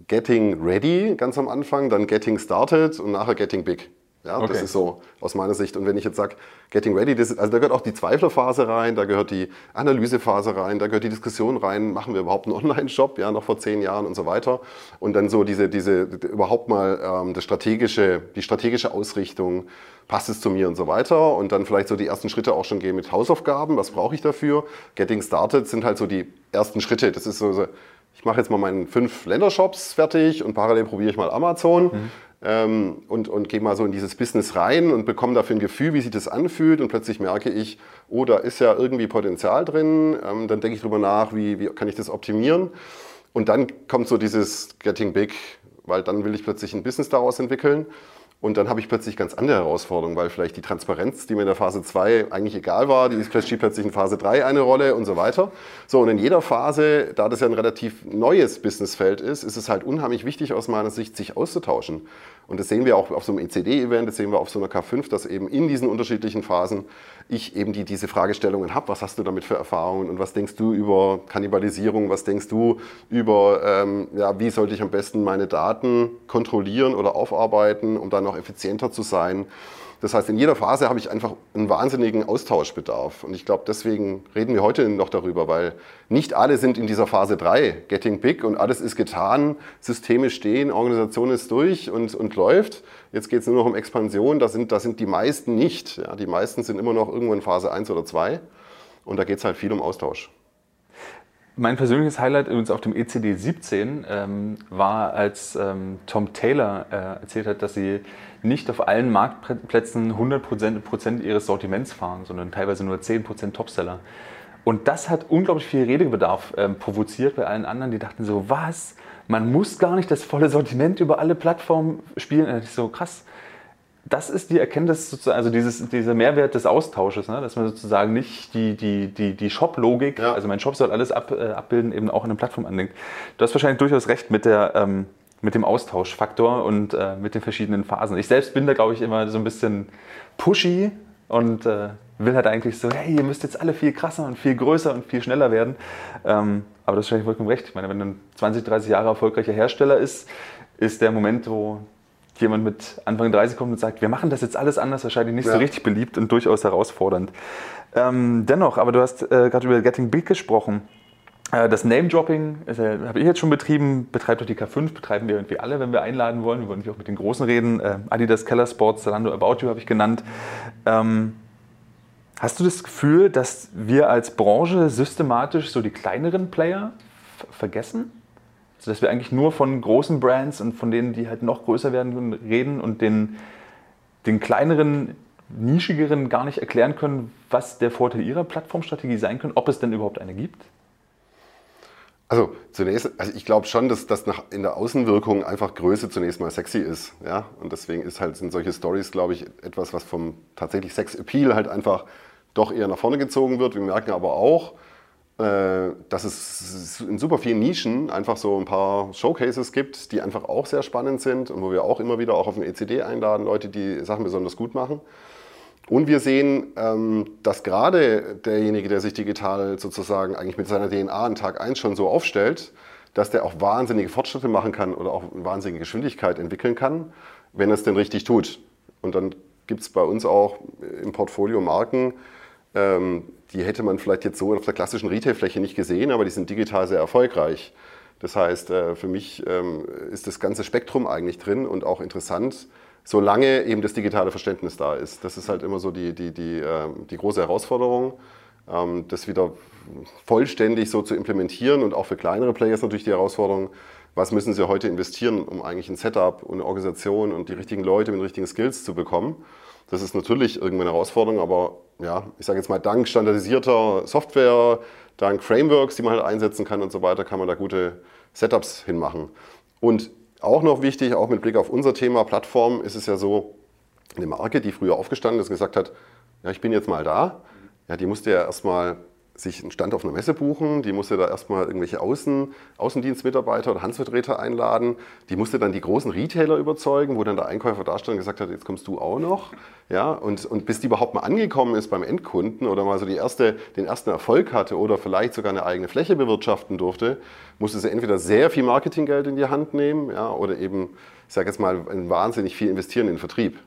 Getting 0.08 0.60
Ready 0.62 1.14
ganz 1.16 1.36
am 1.38 1.46
Anfang, 1.46 1.90
dann 1.90 2.06
Getting 2.06 2.38
Started 2.38 2.98
und 2.98 3.12
nachher 3.12 3.34
Getting 3.34 3.62
Big. 3.62 3.90
Ja, 4.22 4.36
okay. 4.36 4.48
das 4.48 4.62
ist 4.62 4.72
so 4.72 5.00
aus 5.20 5.34
meiner 5.34 5.54
Sicht. 5.54 5.78
Und 5.78 5.86
wenn 5.86 5.96
ich 5.96 6.04
jetzt 6.04 6.16
sage, 6.16 6.36
Getting 6.68 6.94
Ready, 6.94 7.14
das, 7.14 7.36
also 7.38 7.50
da 7.50 7.58
gehört 7.58 7.72
auch 7.72 7.80
die 7.80 7.94
Zweiflerphase 7.94 8.68
rein, 8.68 8.94
da 8.94 9.06
gehört 9.06 9.30
die 9.30 9.48
Analysephase 9.72 10.54
rein, 10.54 10.78
da 10.78 10.88
gehört 10.88 11.04
die 11.04 11.08
Diskussion 11.08 11.56
rein, 11.56 11.94
machen 11.94 12.12
wir 12.12 12.20
überhaupt 12.20 12.46
einen 12.46 12.54
Online-Shop, 12.54 13.18
ja, 13.18 13.32
noch 13.32 13.44
vor 13.44 13.58
zehn 13.58 13.80
Jahren 13.80 14.04
und 14.04 14.14
so 14.14 14.26
weiter. 14.26 14.60
Und 14.98 15.14
dann 15.14 15.30
so 15.30 15.42
diese, 15.42 15.70
diese 15.70 16.02
überhaupt 16.02 16.68
mal 16.68 17.00
ähm, 17.02 17.32
das 17.32 17.44
strategische, 17.44 18.20
die 18.36 18.42
strategische 18.42 18.92
Ausrichtung, 18.92 19.68
passt 20.06 20.28
es 20.28 20.40
zu 20.40 20.50
mir 20.50 20.68
und 20.68 20.76
so 20.76 20.86
weiter. 20.86 21.36
Und 21.36 21.52
dann 21.52 21.64
vielleicht 21.64 21.88
so 21.88 21.96
die 21.96 22.06
ersten 22.06 22.28
Schritte 22.28 22.52
auch 22.52 22.66
schon 22.66 22.78
gehen 22.78 22.96
mit 22.96 23.12
Hausaufgaben, 23.12 23.78
was 23.78 23.92
brauche 23.92 24.14
ich 24.14 24.20
dafür? 24.20 24.64
Getting 24.96 25.22
Started 25.22 25.66
sind 25.66 25.84
halt 25.84 25.96
so 25.96 26.06
die 26.06 26.30
ersten 26.52 26.82
Schritte. 26.82 27.10
Das 27.10 27.26
ist 27.26 27.38
so, 27.38 27.52
so 27.52 27.66
ich 28.14 28.24
mache 28.26 28.36
jetzt 28.36 28.50
mal 28.50 28.58
meinen 28.58 28.86
fünf 28.86 29.24
Ländershops 29.24 29.94
fertig 29.94 30.44
und 30.44 30.52
parallel 30.52 30.84
probiere 30.84 31.10
ich 31.10 31.16
mal 31.16 31.30
Amazon. 31.30 31.84
Mhm 31.84 32.10
ähm, 32.42 33.02
und, 33.08 33.28
und 33.28 33.48
gehe 33.48 33.60
mal 33.60 33.76
so 33.76 33.84
in 33.84 33.92
dieses 33.92 34.14
Business 34.14 34.56
rein 34.56 34.90
und 34.90 35.04
bekomme 35.04 35.34
dafür 35.34 35.56
ein 35.56 35.60
Gefühl, 35.60 35.92
wie 35.94 36.00
sich 36.00 36.10
das 36.10 36.28
anfühlt 36.28 36.80
und 36.80 36.88
plötzlich 36.88 37.20
merke 37.20 37.50
ich, 37.50 37.78
oh, 38.08 38.24
da 38.24 38.36
ist 38.38 38.60
ja 38.60 38.74
irgendwie 38.74 39.06
Potenzial 39.06 39.64
drin. 39.64 40.18
Ähm, 40.24 40.48
dann 40.48 40.60
denke 40.60 40.76
ich 40.76 40.82
drüber 40.82 40.98
nach, 40.98 41.34
wie, 41.34 41.60
wie 41.60 41.66
kann 41.66 41.88
ich 41.88 41.94
das 41.94 42.08
optimieren. 42.08 42.70
Und 43.32 43.48
dann 43.48 43.66
kommt 43.88 44.08
so 44.08 44.16
dieses 44.16 44.78
Getting 44.78 45.12
Big, 45.12 45.34
weil 45.84 46.02
dann 46.02 46.24
will 46.24 46.34
ich 46.34 46.42
plötzlich 46.42 46.74
ein 46.74 46.82
Business 46.82 47.08
daraus 47.08 47.38
entwickeln. 47.38 47.86
Und 48.40 48.56
dann 48.56 48.70
habe 48.70 48.80
ich 48.80 48.88
plötzlich 48.88 49.18
ganz 49.18 49.34
andere 49.34 49.58
Herausforderungen, 49.58 50.16
weil 50.16 50.30
vielleicht 50.30 50.56
die 50.56 50.62
Transparenz, 50.62 51.26
die 51.26 51.34
mir 51.34 51.42
in 51.42 51.46
der 51.46 51.54
Phase 51.54 51.82
2 51.82 52.32
eigentlich 52.32 52.54
egal 52.54 52.88
war, 52.88 53.10
die 53.10 53.16
ist 53.16 53.26
spielt 53.26 53.60
plötzlich 53.60 53.84
in 53.84 53.92
Phase 53.92 54.16
3 54.16 54.46
eine 54.46 54.60
Rolle 54.60 54.94
und 54.94 55.04
so 55.04 55.16
weiter. 55.16 55.52
So, 55.86 56.00
und 56.00 56.08
in 56.08 56.16
jeder 56.16 56.40
Phase, 56.40 57.12
da 57.14 57.28
das 57.28 57.40
ja 57.40 57.46
ein 57.46 57.52
relativ 57.52 58.02
neues 58.06 58.62
Businessfeld 58.62 59.20
ist, 59.20 59.42
ist 59.42 59.56
es 59.56 59.68
halt 59.68 59.84
unheimlich 59.84 60.24
wichtig 60.24 60.54
aus 60.54 60.68
meiner 60.68 60.90
Sicht, 60.90 61.18
sich 61.18 61.36
auszutauschen. 61.36 62.06
Und 62.50 62.58
das 62.58 62.68
sehen 62.68 62.84
wir 62.84 62.96
auch 62.96 63.12
auf 63.12 63.22
so 63.22 63.30
einem 63.30 63.46
ECD-Event, 63.46 64.08
das 64.08 64.16
sehen 64.16 64.32
wir 64.32 64.40
auf 64.40 64.50
so 64.50 64.58
einer 64.58 64.66
K5, 64.66 65.08
dass 65.08 65.24
eben 65.24 65.46
in 65.46 65.68
diesen 65.68 65.88
unterschiedlichen 65.88 66.42
Phasen 66.42 66.84
ich 67.28 67.54
eben 67.54 67.72
die, 67.72 67.84
diese 67.84 68.08
Fragestellungen 68.08 68.74
habe. 68.74 68.88
Was 68.88 69.02
hast 69.02 69.18
du 69.18 69.22
damit 69.22 69.44
für 69.44 69.54
Erfahrungen 69.54 70.10
und 70.10 70.18
was 70.18 70.32
denkst 70.32 70.56
du 70.56 70.72
über 70.72 71.20
Kannibalisierung? 71.28 72.10
Was 72.10 72.24
denkst 72.24 72.48
du 72.48 72.80
über, 73.08 73.60
ähm, 73.64 74.08
ja, 74.16 74.36
wie 74.40 74.50
sollte 74.50 74.74
ich 74.74 74.82
am 74.82 74.90
besten 74.90 75.22
meine 75.22 75.46
Daten 75.46 76.10
kontrollieren 76.26 76.96
oder 76.96 77.14
aufarbeiten, 77.14 77.96
um 77.96 78.10
dann 78.10 78.24
noch 78.24 78.36
effizienter 78.36 78.90
zu 78.90 79.02
sein? 79.02 79.46
Das 80.00 80.14
heißt, 80.14 80.30
in 80.30 80.38
jeder 80.38 80.56
Phase 80.56 80.88
habe 80.88 80.98
ich 80.98 81.10
einfach 81.10 81.34
einen 81.52 81.68
wahnsinnigen 81.68 82.26
Austauschbedarf. 82.26 83.22
Und 83.22 83.34
ich 83.34 83.44
glaube, 83.44 83.64
deswegen 83.66 84.24
reden 84.34 84.54
wir 84.54 84.62
heute 84.62 84.88
noch 84.88 85.10
darüber, 85.10 85.46
weil 85.46 85.74
nicht 86.08 86.32
alle 86.32 86.56
sind 86.56 86.78
in 86.78 86.86
dieser 86.86 87.06
Phase 87.06 87.36
3, 87.36 87.82
Getting 87.88 88.20
Big, 88.20 88.42
und 88.42 88.56
alles 88.56 88.80
ist 88.80 88.96
getan, 88.96 89.56
Systeme 89.80 90.30
stehen, 90.30 90.70
Organisation 90.70 91.30
ist 91.30 91.50
durch 91.50 91.90
und, 91.90 92.14
und 92.14 92.34
läuft. 92.34 92.82
Jetzt 93.12 93.28
geht 93.28 93.40
es 93.40 93.46
nur 93.46 93.56
noch 93.56 93.66
um 93.66 93.74
Expansion, 93.74 94.38
da 94.38 94.48
sind, 94.48 94.72
da 94.72 94.80
sind 94.80 95.00
die 95.00 95.06
meisten 95.06 95.54
nicht. 95.54 95.98
Ja, 95.98 96.16
die 96.16 96.26
meisten 96.26 96.62
sind 96.62 96.78
immer 96.78 96.94
noch 96.94 97.08
irgendwo 97.08 97.34
in 97.34 97.42
Phase 97.42 97.70
1 97.70 97.90
oder 97.90 98.04
2. 98.04 98.40
Und 99.04 99.18
da 99.18 99.24
geht 99.24 99.38
es 99.38 99.44
halt 99.44 99.56
viel 99.56 99.72
um 99.72 99.82
Austausch. 99.82 100.30
Mein 101.56 101.76
persönliches 101.76 102.18
Highlight 102.18 102.46
übrigens 102.46 102.70
auf 102.70 102.80
dem 102.80 102.96
ECD 102.96 103.34
17 103.34 104.06
ähm, 104.08 104.56
war, 104.70 105.12
als 105.12 105.56
ähm, 105.56 105.98
Tom 106.06 106.32
Taylor 106.32 106.86
äh, 106.90 106.94
erzählt 107.20 107.46
hat, 107.46 107.60
dass 107.60 107.74
sie 107.74 108.00
nicht 108.42 108.70
auf 108.70 108.86
allen 108.86 109.10
Marktplätzen 109.10 110.14
100% 110.14 111.22
ihres 111.22 111.46
Sortiments 111.46 111.92
fahren, 111.92 112.24
sondern 112.24 112.50
teilweise 112.50 112.84
nur 112.84 112.96
10% 112.96 113.52
Topseller. 113.52 114.00
Und 114.64 114.88
das 114.88 115.08
hat 115.08 115.26
unglaublich 115.28 115.66
viel 115.66 115.84
Redebedarf 115.84 116.52
ähm, 116.56 116.76
provoziert 116.76 117.36
bei 117.36 117.46
allen 117.46 117.64
anderen, 117.64 117.90
die 117.90 117.98
dachten 117.98 118.24
so, 118.24 118.48
was? 118.48 118.94
Man 119.28 119.52
muss 119.52 119.78
gar 119.78 119.96
nicht 119.96 120.10
das 120.10 120.24
volle 120.24 120.48
Sortiment 120.48 121.00
über 121.00 121.18
alle 121.18 121.34
Plattformen 121.34 122.00
spielen. 122.16 122.52
Und 122.52 122.64
ich 122.64 122.70
so, 122.70 122.88
krass 122.88 123.24
das 124.04 124.30
ist 124.30 124.50
die 124.50 124.58
Erkenntnis, 124.58 125.26
also 125.28 125.50
dieses, 125.50 125.88
dieser 125.88 126.14
Mehrwert 126.14 126.54
des 126.54 126.66
Austausches, 126.66 127.28
ne? 127.28 127.40
dass 127.40 127.56
man 127.56 127.68
sozusagen 127.68 128.12
nicht 128.12 128.54
die, 128.54 128.76
die, 128.76 129.08
die, 129.08 129.34
die 129.34 129.50
Shop-Logik, 129.50 130.18
ja. 130.18 130.32
also 130.32 130.48
mein 130.48 130.58
Shop 130.58 130.74
soll 130.74 130.90
alles 130.90 131.12
ab, 131.12 131.30
äh, 131.30 131.50
abbilden, 131.50 131.92
eben 131.92 132.10
auch 132.10 132.24
in 132.24 132.30
eine 132.30 132.36
Plattform 132.36 132.66
andenkt. 132.66 132.94
Du 133.36 133.44
hast 133.44 133.54
wahrscheinlich 133.54 133.78
durchaus 133.78 134.08
recht 134.08 134.30
mit, 134.30 134.44
der, 134.44 134.72
ähm, 134.74 135.06
mit 135.42 135.54
dem 135.54 135.64
Austauschfaktor 135.64 136.64
und 136.64 136.94
äh, 136.94 137.16
mit 137.16 137.34
den 137.34 137.42
verschiedenen 137.42 137.84
Phasen. 137.84 138.18
Ich 138.18 138.28
selbst 138.28 138.52
bin 138.54 138.66
da, 138.66 138.74
glaube 138.74 138.94
ich, 138.94 139.02
immer 139.02 139.28
so 139.28 139.38
ein 139.38 139.44
bisschen 139.44 139.88
pushy 140.36 140.90
und 141.28 141.64
äh, 141.66 141.90
will 142.18 142.34
halt 142.34 142.46
eigentlich 142.46 142.78
so, 142.78 142.90
hey, 142.90 143.14
ihr 143.16 143.22
müsst 143.22 143.42
jetzt 143.42 143.60
alle 143.60 143.72
viel 143.72 143.92
krasser 143.92 144.26
und 144.26 144.38
viel 144.38 144.54
größer 144.54 144.92
und 144.92 145.06
viel 145.06 145.22
schneller 145.22 145.50
werden. 145.50 145.76
Ähm, 146.24 146.64
aber 146.84 146.96
das 146.96 147.06
ist 147.06 147.12
wahrscheinlich 147.12 147.24
vollkommen 147.24 147.48
recht. 147.48 147.68
Ich 147.68 147.74
meine, 147.74 147.88
wenn 147.88 148.00
ein 148.00 148.20
20, 148.34 148.64
30 148.64 148.90
Jahre 148.90 149.08
erfolgreicher 149.08 149.52
Hersteller 149.52 149.96
ist, 149.96 150.28
ist 150.76 151.00
der 151.00 151.12
Moment, 151.12 151.48
wo 151.48 151.80
jemand 152.38 152.64
mit 152.64 153.00
Anfang 153.04 153.32
30 153.32 153.56
kommt 153.56 153.72
und 153.72 153.78
sagt, 153.78 154.00
wir 154.00 154.08
machen 154.08 154.30
das 154.30 154.40
jetzt 154.40 154.56
alles 154.56 154.78
anders, 154.78 155.04
wahrscheinlich 155.04 155.34
nicht 155.34 155.46
ja. 155.46 155.52
so 155.52 155.58
richtig 155.58 155.82
beliebt 155.82 156.18
und 156.18 156.32
durchaus 156.32 156.64
herausfordernd. 156.64 157.30
Ähm, 157.94 158.44
dennoch, 158.46 158.78
aber 158.78 158.92
du 158.92 159.00
hast 159.00 159.22
äh, 159.22 159.50
gerade 159.50 159.66
über 159.66 159.80
Getting 159.80 160.10
Big 160.10 160.26
gesprochen. 160.26 160.82
Äh, 161.52 161.68
das 161.68 161.84
Name-Dropping 161.84 162.58
habe 162.66 163.18
ich 163.18 163.24
jetzt 163.24 163.38
schon 163.38 163.50
betrieben, 163.50 164.08
betreibt 164.10 164.40
doch 164.40 164.46
die 164.46 164.54
K5, 164.54 164.92
betreiben 164.92 165.28
wir 165.28 165.36
irgendwie 165.36 165.58
alle, 165.58 165.80
wenn 165.80 165.92
wir 165.92 166.02
einladen 166.02 166.42
wollen. 166.42 166.60
Wir 166.60 166.68
wollen 166.68 166.78
natürlich 166.78 166.94
auch 166.94 166.98
mit 166.98 167.08
den 167.08 167.16
Großen 167.16 167.44
reden. 167.44 167.80
Äh, 167.80 167.98
Adidas, 168.08 168.44
Keller 168.44 168.66
Sports, 168.66 169.02
Zalando, 169.02 169.32
About 169.32 169.58
You 169.60 169.68
habe 169.68 169.78
ich 169.78 169.86
genannt. 169.86 170.22
Ähm, 170.86 171.34
hast 172.38 172.60
du 172.60 172.64
das 172.64 172.82
Gefühl, 172.82 173.30
dass 173.30 173.68
wir 173.74 174.08
als 174.10 174.36
Branche 174.36 174.90
systematisch 174.90 175.70
so 175.70 175.82
die 175.82 175.90
kleineren 175.90 176.50
Player 176.50 176.92
vergessen? 177.50 178.12
Sodass 178.78 179.02
wir 179.02 179.10
eigentlich 179.10 179.32
nur 179.32 179.52
von 179.52 179.78
großen 179.80 180.20
Brands 180.20 180.60
und 180.62 180.72
von 180.72 180.90
denen, 180.90 181.12
die 181.12 181.28
halt 181.28 181.42
noch 181.42 181.64
größer 181.66 181.92
werden, 181.92 182.32
reden 182.32 182.80
und 182.80 183.02
den, 183.02 183.36
den 184.24 184.40
kleineren, 184.40 185.16
nischigeren 185.50 186.30
gar 186.30 186.44
nicht 186.44 186.58
erklären 186.58 186.96
können, 186.96 187.30
was 187.50 187.76
der 187.76 187.90
Vorteil 187.90 188.22
ihrer 188.22 188.44
Plattformstrategie 188.44 189.18
sein 189.18 189.38
könnte, 189.38 189.58
ob 189.58 189.68
es 189.68 189.80
denn 189.80 189.92
überhaupt 189.92 190.18
eine 190.18 190.32
gibt? 190.32 190.62
Also 192.30 192.54
zunächst, 192.70 193.10
also 193.18 193.32
ich 193.34 193.44
glaube 193.44 193.66
schon, 193.66 193.88
dass 193.88 194.06
das 194.06 194.24
in 194.50 194.62
der 194.62 194.76
Außenwirkung 194.76 195.42
einfach 195.42 195.74
Größe 195.74 196.10
zunächst 196.10 196.38
mal 196.38 196.48
sexy 196.52 196.78
ist, 196.78 197.12
ja. 197.24 197.46
Und 197.60 197.72
deswegen 197.72 198.02
ist 198.02 198.20
halt 198.20 198.36
sind 198.36 198.52
solche 198.52 198.72
Stories, 198.72 199.10
glaube 199.10 199.32
ich, 199.32 199.46
etwas, 199.62 199.92
was 199.92 200.04
vom 200.04 200.34
tatsächlich 200.54 200.94
Sex 200.94 201.16
Appeal 201.16 201.56
halt 201.56 201.66
einfach 201.66 202.04
doch 202.54 202.70
eher 202.72 202.86
nach 202.86 202.98
vorne 202.98 203.18
gezogen 203.18 203.58
wird. 203.58 203.74
Wir 203.74 203.82
merken 203.82 204.12
aber 204.12 204.34
auch, 204.34 204.74
äh, 205.38 205.90
dass 206.08 206.22
es 206.22 207.00
in 207.00 207.18
super 207.18 207.38
vielen 207.38 207.58
Nischen 207.58 208.10
einfach 208.10 208.36
so 208.36 208.60
ein 208.60 208.64
paar 208.64 209.12
Showcases 209.12 209.72
gibt, 209.72 210.12
die 210.12 210.20
einfach 210.20 210.44
auch 210.44 210.66
sehr 210.66 210.84
spannend 210.84 211.20
sind 211.20 211.50
und 211.50 211.60
wo 211.62 211.72
wir 211.72 211.82
auch 211.82 211.98
immer 211.98 212.20
wieder 212.20 212.34
auch 212.34 212.46
auf 212.46 212.54
den 212.54 212.62
ECD 212.62 213.02
einladen, 213.02 213.44
Leute, 213.44 213.68
die 213.68 214.04
Sachen 214.04 214.22
besonders 214.22 214.54
gut 214.54 214.72
machen. 214.72 215.00
Und 215.90 216.06
wir 216.06 216.20
sehen, 216.20 216.68
ähm, 216.76 217.32
dass 217.42 217.64
gerade 217.64 218.36
derjenige, 218.44 218.88
der 218.88 219.00
sich 219.00 219.12
digital 219.12 219.76
sozusagen 219.80 220.36
eigentlich 220.36 220.56
mit 220.56 220.68
seiner 220.68 220.88
DNA 220.88 221.12
an 221.12 221.34
Tag 221.34 221.60
1 221.60 221.80
schon 221.80 221.96
so 221.96 222.08
aufstellt, 222.08 222.72
dass 223.12 223.30
der 223.30 223.44
auch 223.44 223.60
wahnsinnige 223.60 224.08
Fortschritte 224.08 224.46
machen 224.46 224.70
kann 224.70 224.94
oder 224.94 225.10
auch 225.10 225.24
wahnsinnige 225.32 225.80
Geschwindigkeit 225.80 226.38
entwickeln 226.38 226.76
kann, 226.76 227.12
wenn 227.52 227.70
er 227.70 227.74
es 227.74 227.82
denn 227.82 227.96
richtig 227.96 228.22
tut. 228.22 228.60
Und 229.02 229.16
dann 229.16 229.34
gibt 229.66 229.80
es 229.80 229.88
bei 229.88 230.02
uns 230.02 230.24
auch 230.24 230.60
im 231.02 231.10
Portfolio 231.10 231.60
Marken, 231.60 232.14
ähm, 232.76 233.24
die 233.52 233.64
hätte 233.64 233.82
man 233.82 233.98
vielleicht 233.98 234.24
jetzt 234.24 234.38
so 234.38 234.54
auf 234.54 234.64
der 234.64 234.74
klassischen 234.74 235.08
Retailfläche 235.08 235.58
nicht 235.58 235.74
gesehen, 235.74 236.12
aber 236.12 236.24
die 236.24 236.30
sind 236.30 236.48
digital 236.48 236.86
sehr 236.86 236.98
erfolgreich. 236.98 237.72
Das 238.20 238.36
heißt, 238.36 238.70
äh, 238.70 238.94
für 238.94 239.08
mich 239.08 239.42
ähm, 239.44 239.86
ist 240.12 240.28
das 240.28 240.38
ganze 240.38 240.62
Spektrum 240.62 241.08
eigentlich 241.08 241.38
drin 241.38 241.66
und 241.66 241.82
auch 241.82 242.00
interessant, 242.00 242.68
solange 243.04 243.64
eben 243.64 243.82
das 243.82 243.92
digitale 243.92 244.30
Verständnis 244.30 244.76
da 244.76 244.94
ist. 244.94 245.24
Das 245.24 245.36
ist 245.36 245.48
halt 245.48 245.62
immer 245.62 245.78
so 245.78 245.90
die, 245.90 246.14
die, 246.14 246.32
die, 246.32 246.60
ähm, 246.60 247.06
die 247.08 247.16
große 247.16 247.40
Herausforderung, 247.40 248.14
ähm, 248.68 249.06
das 249.08 249.28
wieder 249.28 249.52
vollständig 250.26 250.90
so 250.90 251.02
zu 251.02 251.14
implementieren 251.14 251.82
und 251.82 251.94
auch 251.94 252.06
für 252.06 252.16
kleinere 252.16 252.52
Players 252.52 252.82
natürlich 252.82 253.04
die 253.04 253.10
Herausforderung, 253.10 253.70
was 254.14 254.32
müssen 254.32 254.54
sie 254.54 254.66
heute 254.66 254.88
investieren, 254.88 255.42
um 255.42 255.62
eigentlich 255.62 255.88
ein 255.88 255.96
Setup 255.96 256.42
und 256.42 256.54
eine 256.54 256.64
Organisation 256.64 257.32
und 257.32 257.48
die 257.48 257.54
richtigen 257.54 257.84
Leute 257.84 258.10
mit 258.10 258.18
den 258.18 258.24
richtigen 258.24 258.46
Skills 258.46 258.84
zu 258.84 258.94
bekommen. 258.94 259.44
Das 259.88 260.02
ist 260.02 260.14
natürlich 260.14 260.60
irgendwann 260.60 260.86
eine 260.86 260.92
Herausforderung, 260.92 261.40
aber 261.40 261.78
ja, 262.00 262.26
ich 262.38 262.46
sage 262.46 262.58
jetzt 262.58 262.68
mal, 262.68 262.78
dank 262.78 263.08
standardisierter 263.08 264.06
Software, 264.06 264.78
dank 265.16 265.42
Frameworks, 265.42 265.96
die 265.96 266.02
man 266.02 266.14
halt 266.14 266.24
einsetzen 266.24 266.64
kann 266.64 266.82
und 266.82 266.92
so 266.92 267.02
weiter, 267.02 267.24
kann 267.24 267.38
man 267.38 267.48
da 267.48 267.54
gute 267.54 268.02
Setups 268.32 268.84
hinmachen. 268.84 269.30
Und 269.80 270.10
auch 270.40 270.62
noch 270.62 270.82
wichtig, 270.82 271.14
auch 271.14 271.28
mit 271.28 271.40
Blick 271.40 271.56
auf 271.56 271.70
unser 271.70 271.94
Thema 271.94 272.24
Plattform, 272.24 272.82
ist 272.82 272.94
es 272.94 273.06
ja 273.06 273.16
so, 273.16 273.54
eine 274.16 274.26
Marke, 274.26 274.60
die 274.60 274.72
früher 274.72 274.96
aufgestanden 274.96 275.40
ist 275.40 275.48
und 275.48 275.54
gesagt 275.54 275.76
hat, 275.76 275.92
ja, 276.42 276.50
ich 276.50 276.60
bin 276.60 276.72
jetzt 276.72 276.88
mal 276.88 277.04
da, 277.04 277.42
ja, 277.88 277.96
die 277.96 278.06
musste 278.06 278.30
ja 278.30 278.44
erstmal 278.44 278.96
sich 279.34 279.62
einen 279.62 279.70
Stand 279.70 279.94
auf 279.94 280.04
einer 280.04 280.12
Messe 280.12 280.34
buchen, 280.34 280.82
die 280.82 280.92
musste 280.92 281.16
da 281.16 281.28
erstmal 281.28 281.66
irgendwelche 281.66 282.00
Außen, 282.00 282.54
Außendienstmitarbeiter 282.76 283.70
oder 283.70 283.82
Handelsvertreter 283.82 284.38
einladen, 284.38 284.96
die 285.28 285.36
musste 285.36 285.58
dann 285.58 285.72
die 285.72 285.80
großen 285.80 286.10
Retailer 286.10 286.56
überzeugen, 286.56 287.16
wo 287.16 287.24
dann 287.24 287.36
der 287.36 287.46
Einkäufer 287.46 287.84
da 287.84 287.98
stand 287.98 288.14
und 288.14 288.18
gesagt 288.18 288.40
hat, 288.40 288.50
jetzt 288.50 288.64
kommst 288.64 288.86
du 288.86 288.98
auch 288.98 289.18
noch. 289.18 289.52
Ja, 289.88 290.12
und, 290.12 290.44
und 290.46 290.66
bis 290.66 290.80
die 290.80 290.86
überhaupt 290.86 291.14
mal 291.14 291.20
angekommen 291.20 291.74
ist 291.74 291.88
beim 291.88 292.02
Endkunden 292.02 292.68
oder 292.68 292.84
mal 292.84 292.98
so 292.98 293.06
die 293.06 293.16
erste, 293.16 293.56
den 293.76 293.86
ersten 293.86 294.10
Erfolg 294.10 294.52
hatte 294.52 294.78
oder 294.78 294.98
vielleicht 294.98 295.34
sogar 295.34 295.50
eine 295.50 295.66
eigene 295.66 295.88
Fläche 295.88 296.14
bewirtschaften 296.14 296.78
durfte, 296.78 297.18
musste 297.58 297.80
sie 297.80 297.90
entweder 297.90 298.18
sehr 298.18 298.50
viel 298.50 298.62
Marketinggeld 298.62 299.26
in 299.26 299.36
die 299.36 299.46
Hand 299.46 299.74
nehmen 299.74 300.10
ja, 300.10 300.30
oder 300.30 300.58
eben, 300.58 300.90
ich 301.26 301.34
sage 301.34 301.48
jetzt 301.48 301.58
mal, 301.58 301.86
wahnsinnig 302.08 302.54
viel 302.54 302.68
investieren 302.68 303.08
in 303.08 303.14
den 303.14 303.18
Vertrieb. 303.18 303.58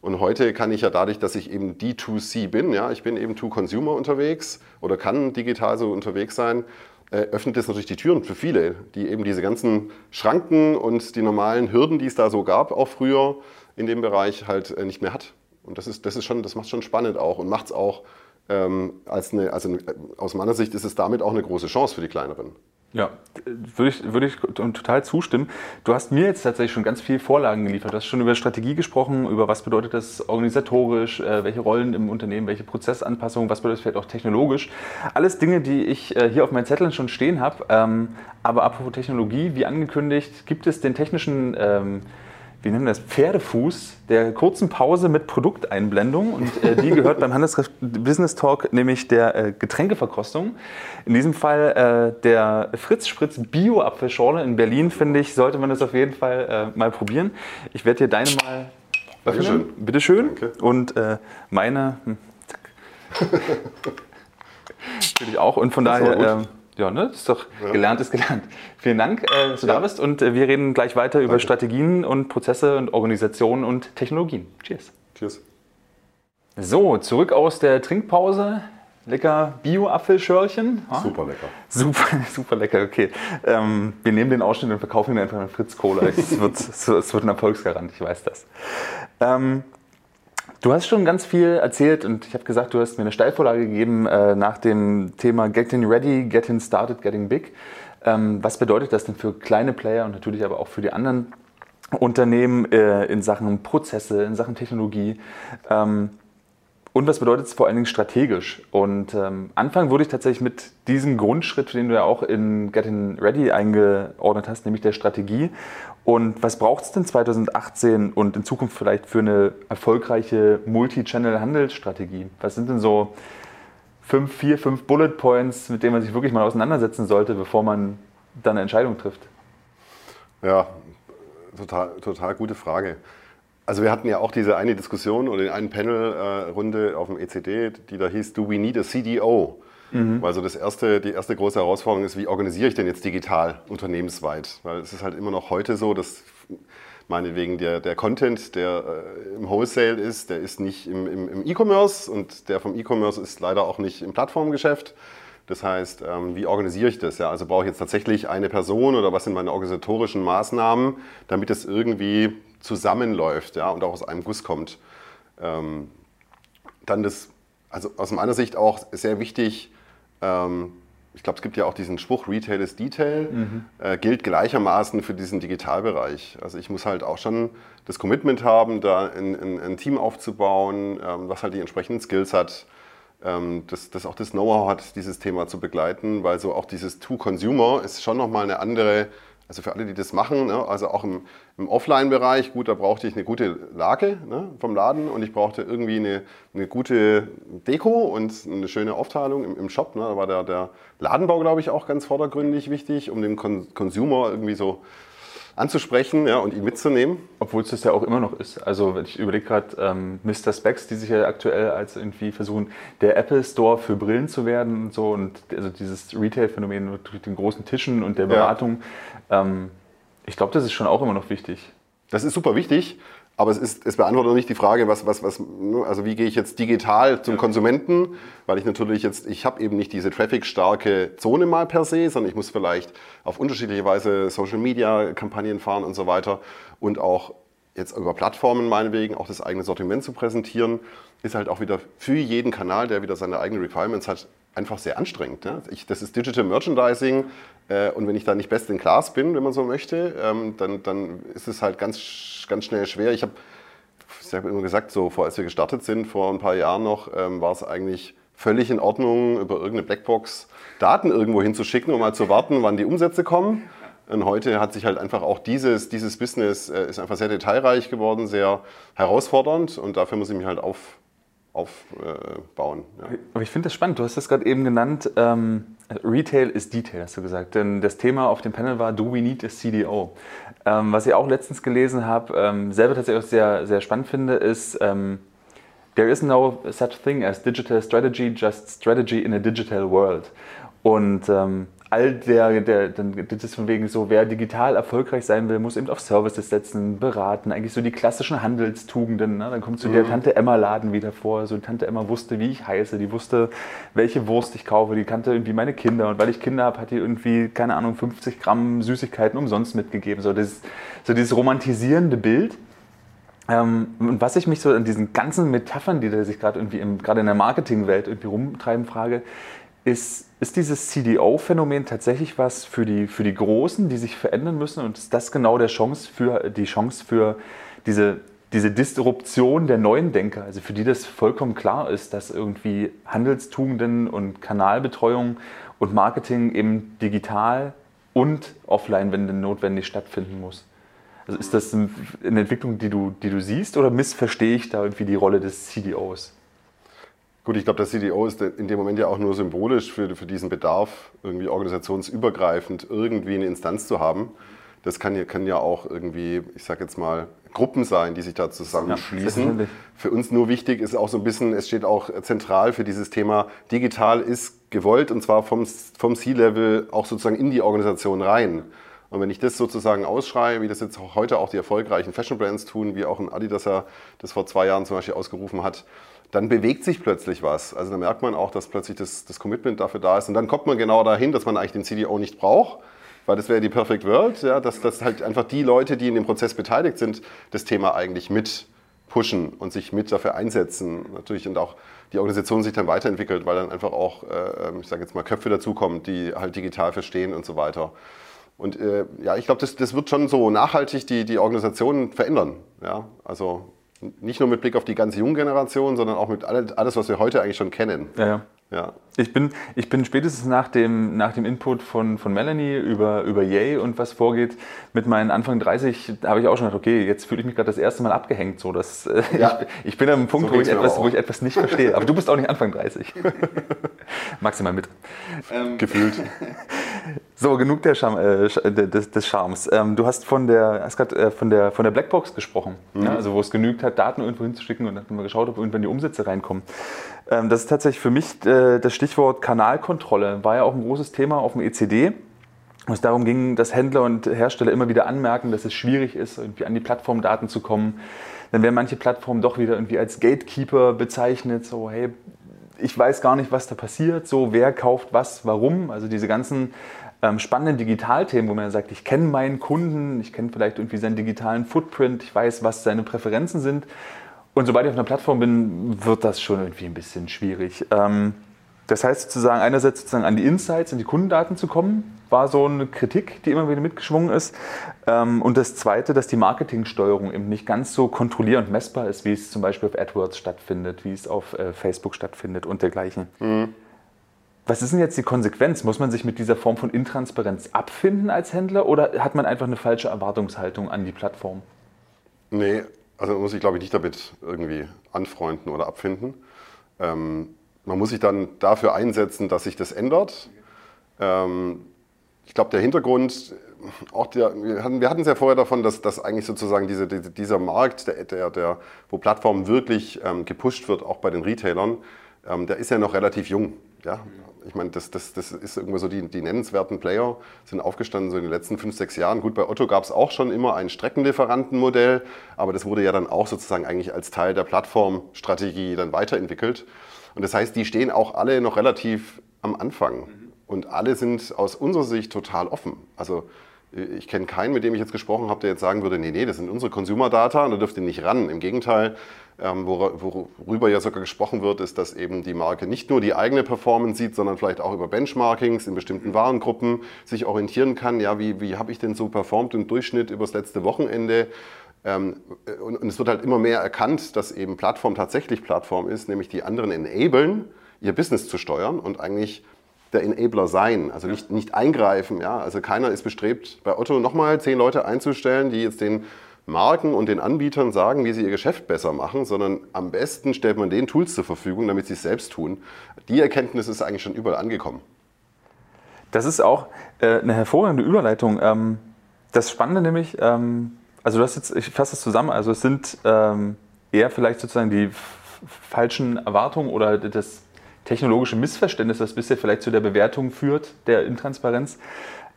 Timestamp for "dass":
1.18-1.34, 69.50-69.60, 145.94-146.22, 332.12-332.30, 378.50-378.68, 381.32-381.44, 384.60-384.80, 384.80-385.02, 418.70-419.06, 443.54-443.74, 445.52-445.64, 476.14-476.26, 499.48-499.64, 505.82-506.00, 506.02-506.22, 541.98-542.14, 554.36-554.52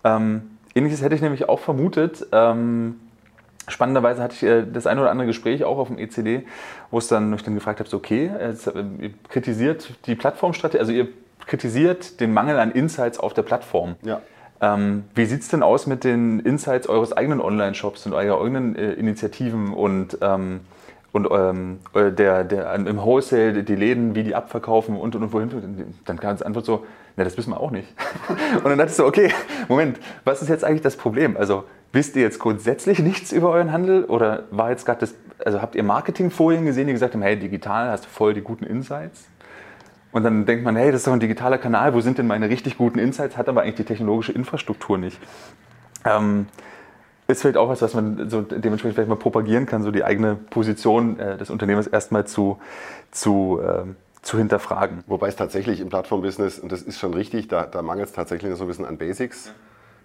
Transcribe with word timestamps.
Ähm, 0.03 0.57
ähnliches 0.75 1.01
hätte 1.01 1.15
ich 1.15 1.21
nämlich 1.21 1.49
auch 1.49 1.59
vermutet. 1.59 2.25
Ähm, 2.31 2.99
spannenderweise 3.67 4.21
hatte 4.21 4.35
ich 4.35 4.43
äh, 4.43 4.65
das 4.71 4.87
ein 4.87 4.99
oder 4.99 5.11
andere 5.11 5.27
Gespräch 5.27 5.63
auch 5.63 5.77
auf 5.77 5.87
dem 5.87 5.97
ECD, 5.97 6.45
wo 6.91 6.97
es 6.97 7.07
dann, 7.07 7.33
ich 7.33 7.43
dann 7.43 7.55
gefragt 7.55 7.79
habe, 7.79 7.89
so, 7.89 7.97
okay, 7.97 8.31
jetzt, 8.39 8.67
äh, 8.67 8.83
ihr 8.99 9.13
kritisiert 9.29 9.93
die 10.05 10.15
Plattformstrategie, 10.15 10.79
also 10.79 10.91
ihr 10.91 11.07
kritisiert 11.45 12.19
den 12.19 12.33
Mangel 12.33 12.59
an 12.59 12.71
Insights 12.71 13.19
auf 13.19 13.33
der 13.33 13.43
Plattform. 13.43 13.95
Ja. 14.01 14.21
Ähm, 14.61 15.03
wie 15.13 15.25
sieht 15.25 15.41
es 15.41 15.49
denn 15.49 15.61
aus 15.61 15.87
mit 15.87 16.03
den 16.03 16.39
Insights 16.39 16.87
eures 16.87 17.11
eigenen 17.11 17.41
Online-Shops 17.41 18.05
und 18.05 18.13
eurer 18.13 18.41
eigenen 18.41 18.75
äh, 18.75 18.93
Initiativen 18.93 19.73
und 19.73 20.17
ähm, 20.21 20.61
und 21.13 21.29
ähm, 21.31 21.79
äh, 21.93 22.11
der, 22.11 22.43
der 22.43 22.73
im 22.73 22.97
Wholesale 22.97 23.63
die 23.63 23.75
Läden, 23.75 24.15
wie 24.15 24.23
die 24.23 24.35
abverkaufen 24.35 24.97
und 24.97 25.15
und, 25.15 25.23
und 25.23 25.31
wohin, 25.31 25.93
dann 26.05 26.19
kam 26.19 26.35
die 26.35 26.43
Antwort 26.43 26.65
so, 26.65 26.85
na, 27.15 27.23
das 27.23 27.37
wissen 27.37 27.51
wir 27.51 27.59
auch 27.59 27.71
nicht. 27.71 27.87
und 28.55 28.65
dann 28.65 28.77
dachte 28.77 28.89
ich 28.89 28.97
so, 28.97 29.05
okay, 29.05 29.31
Moment, 29.69 29.99
was 30.25 30.41
ist 30.41 30.49
jetzt 30.49 30.65
eigentlich 30.65 30.81
das 30.81 30.97
Problem? 30.97 31.37
Also 31.37 31.65
wisst 31.91 32.15
ihr 32.15 32.23
jetzt 32.23 32.39
grundsätzlich 32.39 32.97
nichts 32.99 33.31
über 33.31 33.51
euren 33.51 33.71
Handel 33.71 34.05
oder 34.05 34.45
war 34.49 34.71
jetzt 34.71 34.85
gerade 34.85 35.01
das, 35.01 35.13
also 35.45 35.61
habt 35.61 35.75
ihr 35.75 35.83
Marketingfolien 35.83 36.65
gesehen, 36.65 36.87
die 36.87 36.93
gesagt 36.93 37.13
haben, 37.13 37.21
hey, 37.21 37.37
digital 37.37 37.89
hast 37.89 38.05
du 38.05 38.09
voll 38.09 38.33
die 38.33 38.41
guten 38.41 38.65
Insights? 38.65 39.27
Und 40.11 40.23
dann 40.23 40.45
denkt 40.47 40.63
man, 40.63 40.75
hey, 40.75 40.91
das 40.91 41.01
ist 41.01 41.07
doch 41.07 41.13
ein 41.13 41.19
digitaler 41.19 41.59
Kanal, 41.59 41.93
wo 41.93 42.01
sind 42.01 42.17
denn 42.17 42.27
meine 42.27 42.49
richtig 42.49 42.77
guten 42.77 42.97
Insights, 42.97 43.37
hat 43.37 43.49
aber 43.49 43.61
eigentlich 43.61 43.75
die 43.75 43.83
technologische 43.83 44.31
Infrastruktur 44.31 44.97
nicht. 44.97 45.19
Ähm, 46.05 46.47
ist 47.27 47.41
vielleicht 47.41 47.57
auch 47.57 47.69
was, 47.69 47.81
was 47.81 47.93
man 47.93 48.29
so 48.29 48.41
dementsprechend 48.41 48.95
vielleicht 48.95 49.09
mal 49.09 49.15
propagieren 49.15 49.65
kann, 49.65 49.83
so 49.83 49.91
die 49.91 50.03
eigene 50.03 50.35
Position 50.35 51.19
äh, 51.19 51.37
des 51.37 51.49
Unternehmens 51.49 51.87
erstmal 51.87 52.25
zu, 52.25 52.59
zu, 53.11 53.59
äh, 53.61 53.83
zu 54.21 54.37
hinterfragen. 54.37 55.03
Wobei 55.07 55.27
es 55.27 55.35
tatsächlich 55.35 55.79
im 55.79 55.89
Plattformbusiness, 55.89 56.59
und 56.59 56.71
das 56.71 56.81
ist 56.81 56.99
schon 56.99 57.13
richtig, 57.13 57.47
da, 57.47 57.65
da 57.65 57.81
mangelt 57.81 58.09
es 58.09 58.13
tatsächlich 58.13 58.53
so 58.55 58.65
ein 58.65 58.67
bisschen 58.67 58.85
an 58.85 58.97
Basics, 58.97 59.53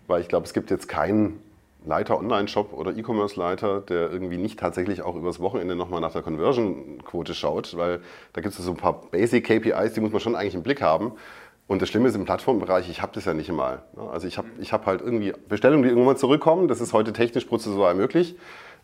weil 0.06 0.20
ich 0.20 0.28
glaube, 0.28 0.46
es 0.46 0.52
gibt 0.52 0.70
jetzt 0.70 0.88
keinen 0.88 1.40
Leiter 1.84 2.18
Online-Shop 2.18 2.72
oder 2.72 2.96
E-Commerce-Leiter, 2.96 3.80
der 3.80 4.10
irgendwie 4.10 4.36
nicht 4.36 4.58
tatsächlich 4.58 5.02
auch 5.02 5.14
übers 5.14 5.40
Wochenende 5.40 5.76
nochmal 5.76 6.00
nach 6.00 6.12
der 6.12 6.22
Conversion-Quote 6.22 7.34
schaut, 7.34 7.76
weil 7.76 8.00
da 8.32 8.40
gibt 8.40 8.58
es 8.58 8.64
so 8.64 8.70
ein 8.70 8.76
paar 8.76 9.00
Basic-KPIs, 9.10 9.94
die 9.94 10.00
muss 10.00 10.12
man 10.12 10.20
schon 10.20 10.34
eigentlich 10.34 10.54
im 10.54 10.62
Blick 10.62 10.82
haben. 10.82 11.12
Und 11.68 11.82
das 11.82 11.90
Schlimme 11.90 12.08
ist 12.08 12.14
im 12.14 12.24
Plattformbereich, 12.24 12.88
ich 12.88 13.02
habe 13.02 13.12
das 13.14 13.26
ja 13.26 13.34
nicht 13.34 13.50
einmal. 13.50 13.82
Also 14.10 14.26
ich 14.26 14.38
habe 14.38 14.48
ich 14.58 14.72
hab 14.72 14.86
halt 14.86 15.02
irgendwie 15.02 15.34
Bestellungen, 15.48 15.82
die 15.82 15.90
irgendwann 15.90 16.16
zurückkommen. 16.16 16.66
Das 16.66 16.80
ist 16.80 16.94
heute 16.94 17.12
technisch 17.12 17.44
prozessual 17.44 17.94
möglich 17.94 18.36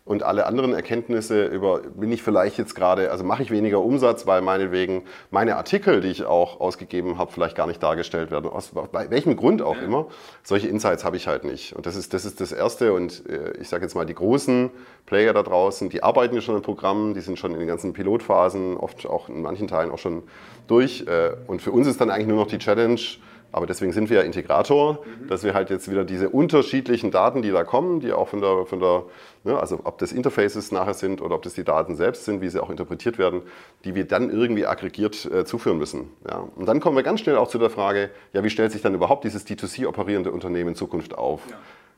und 0.05 0.21
alle 0.21 0.45
anderen 0.45 0.73
Erkenntnisse 0.73 1.45
über, 1.47 1.79
bin 1.79 2.11
ich 2.11 2.21
vielleicht 2.21 2.59
jetzt 2.59 2.75
gerade, 2.75 3.09
also 3.09 3.23
mache 3.23 3.41
ich 3.41 3.49
weniger 3.49 3.81
Umsatz, 3.81 4.27
weil 4.27 4.43
meinetwegen 4.43 5.03
meine 5.31 5.55
Artikel, 5.55 5.99
die 5.99 6.09
ich 6.09 6.25
auch 6.25 6.61
ausgegeben 6.61 7.17
habe, 7.17 7.31
vielleicht 7.31 7.55
gar 7.55 7.65
nicht 7.65 7.81
dargestellt 7.81 8.29
werden, 8.29 8.47
aus 8.47 8.69
bei 8.91 9.09
welchem 9.09 9.35
Grund 9.35 9.63
auch 9.63 9.81
immer. 9.81 10.05
Solche 10.43 10.67
Insights 10.67 11.03
habe 11.03 11.17
ich 11.17 11.27
halt 11.27 11.43
nicht. 11.43 11.73
Und 11.73 11.87
das 11.87 11.95
ist 11.95 12.13
das, 12.13 12.23
ist 12.23 12.39
das 12.39 12.51
Erste. 12.51 12.93
Und 12.93 13.27
äh, 13.27 13.53
ich 13.59 13.67
sage 13.67 13.83
jetzt 13.83 13.95
mal, 13.95 14.05
die 14.05 14.13
großen 14.13 14.69
Player 15.07 15.33
da 15.33 15.41
draußen, 15.41 15.89
die 15.89 16.03
arbeiten 16.03 16.35
ja 16.35 16.41
schon 16.41 16.55
an 16.55 16.61
Programmen, 16.61 17.15
die 17.15 17.21
sind 17.21 17.39
schon 17.39 17.53
in 17.53 17.59
den 17.59 17.67
ganzen 17.67 17.93
Pilotphasen, 17.93 18.77
oft 18.77 19.07
auch 19.07 19.27
in 19.27 19.41
manchen 19.41 19.67
Teilen 19.67 19.89
auch 19.89 19.97
schon 19.97 20.21
durch. 20.67 21.05
Äh, 21.07 21.31
und 21.47 21.63
für 21.63 21.71
uns 21.71 21.87
ist 21.87 21.99
dann 21.99 22.11
eigentlich 22.11 22.27
nur 22.27 22.37
noch 22.37 22.47
die 22.47 22.59
Challenge, 22.59 22.99
aber 23.51 23.65
deswegen 23.67 23.93
sind 23.93 24.09
wir 24.09 24.17
ja 24.17 24.23
Integrator, 24.23 24.99
mhm. 25.05 25.27
dass 25.29 25.43
wir 25.43 25.53
halt 25.53 25.69
jetzt 25.69 25.89
wieder 25.89 26.03
diese 26.03 26.29
unterschiedlichen 26.29 27.09
Daten, 27.09 27.41
die 27.41 27.51
da 27.51 27.63
kommen, 27.63 28.01
die 28.01 28.11
auch 28.11 28.27
von 28.27 28.41
der, 28.41 28.65
von 28.65 28.79
der 28.79 29.03
ne, 29.45 29.57
also 29.57 29.79
ob 29.83 29.97
das 29.99 30.11
Interfaces 30.11 30.71
nachher 30.71 30.93
sind 30.93 31.21
oder 31.21 31.35
ob 31.35 31.43
das 31.43 31.53
die 31.53 31.63
Daten 31.63 31.95
selbst 31.95 32.25
sind, 32.25 32.41
wie 32.41 32.49
sie 32.49 32.61
auch 32.61 32.69
interpretiert 32.69 33.17
werden, 33.17 33.43
die 33.85 33.95
wir 33.95 34.05
dann 34.05 34.29
irgendwie 34.29 34.65
aggregiert 34.65 35.25
äh, 35.25 35.45
zuführen 35.45 35.77
müssen. 35.77 36.09
Ja. 36.29 36.47
Und 36.55 36.65
dann 36.65 36.79
kommen 36.79 36.97
wir 36.97 37.03
ganz 37.03 37.21
schnell 37.21 37.37
auch 37.37 37.47
zu 37.47 37.57
der 37.57 37.69
Frage, 37.69 38.09
ja, 38.33 38.43
wie 38.43 38.49
stellt 38.49 38.71
sich 38.71 38.81
dann 38.81 38.95
überhaupt 38.95 39.23
dieses 39.23 39.47
D2C 39.47 39.87
operierende 39.87 40.31
Unternehmen 40.31 40.69
in 40.69 40.75
Zukunft 40.75 41.17
auf? 41.17 41.41
Ja. 41.49 41.55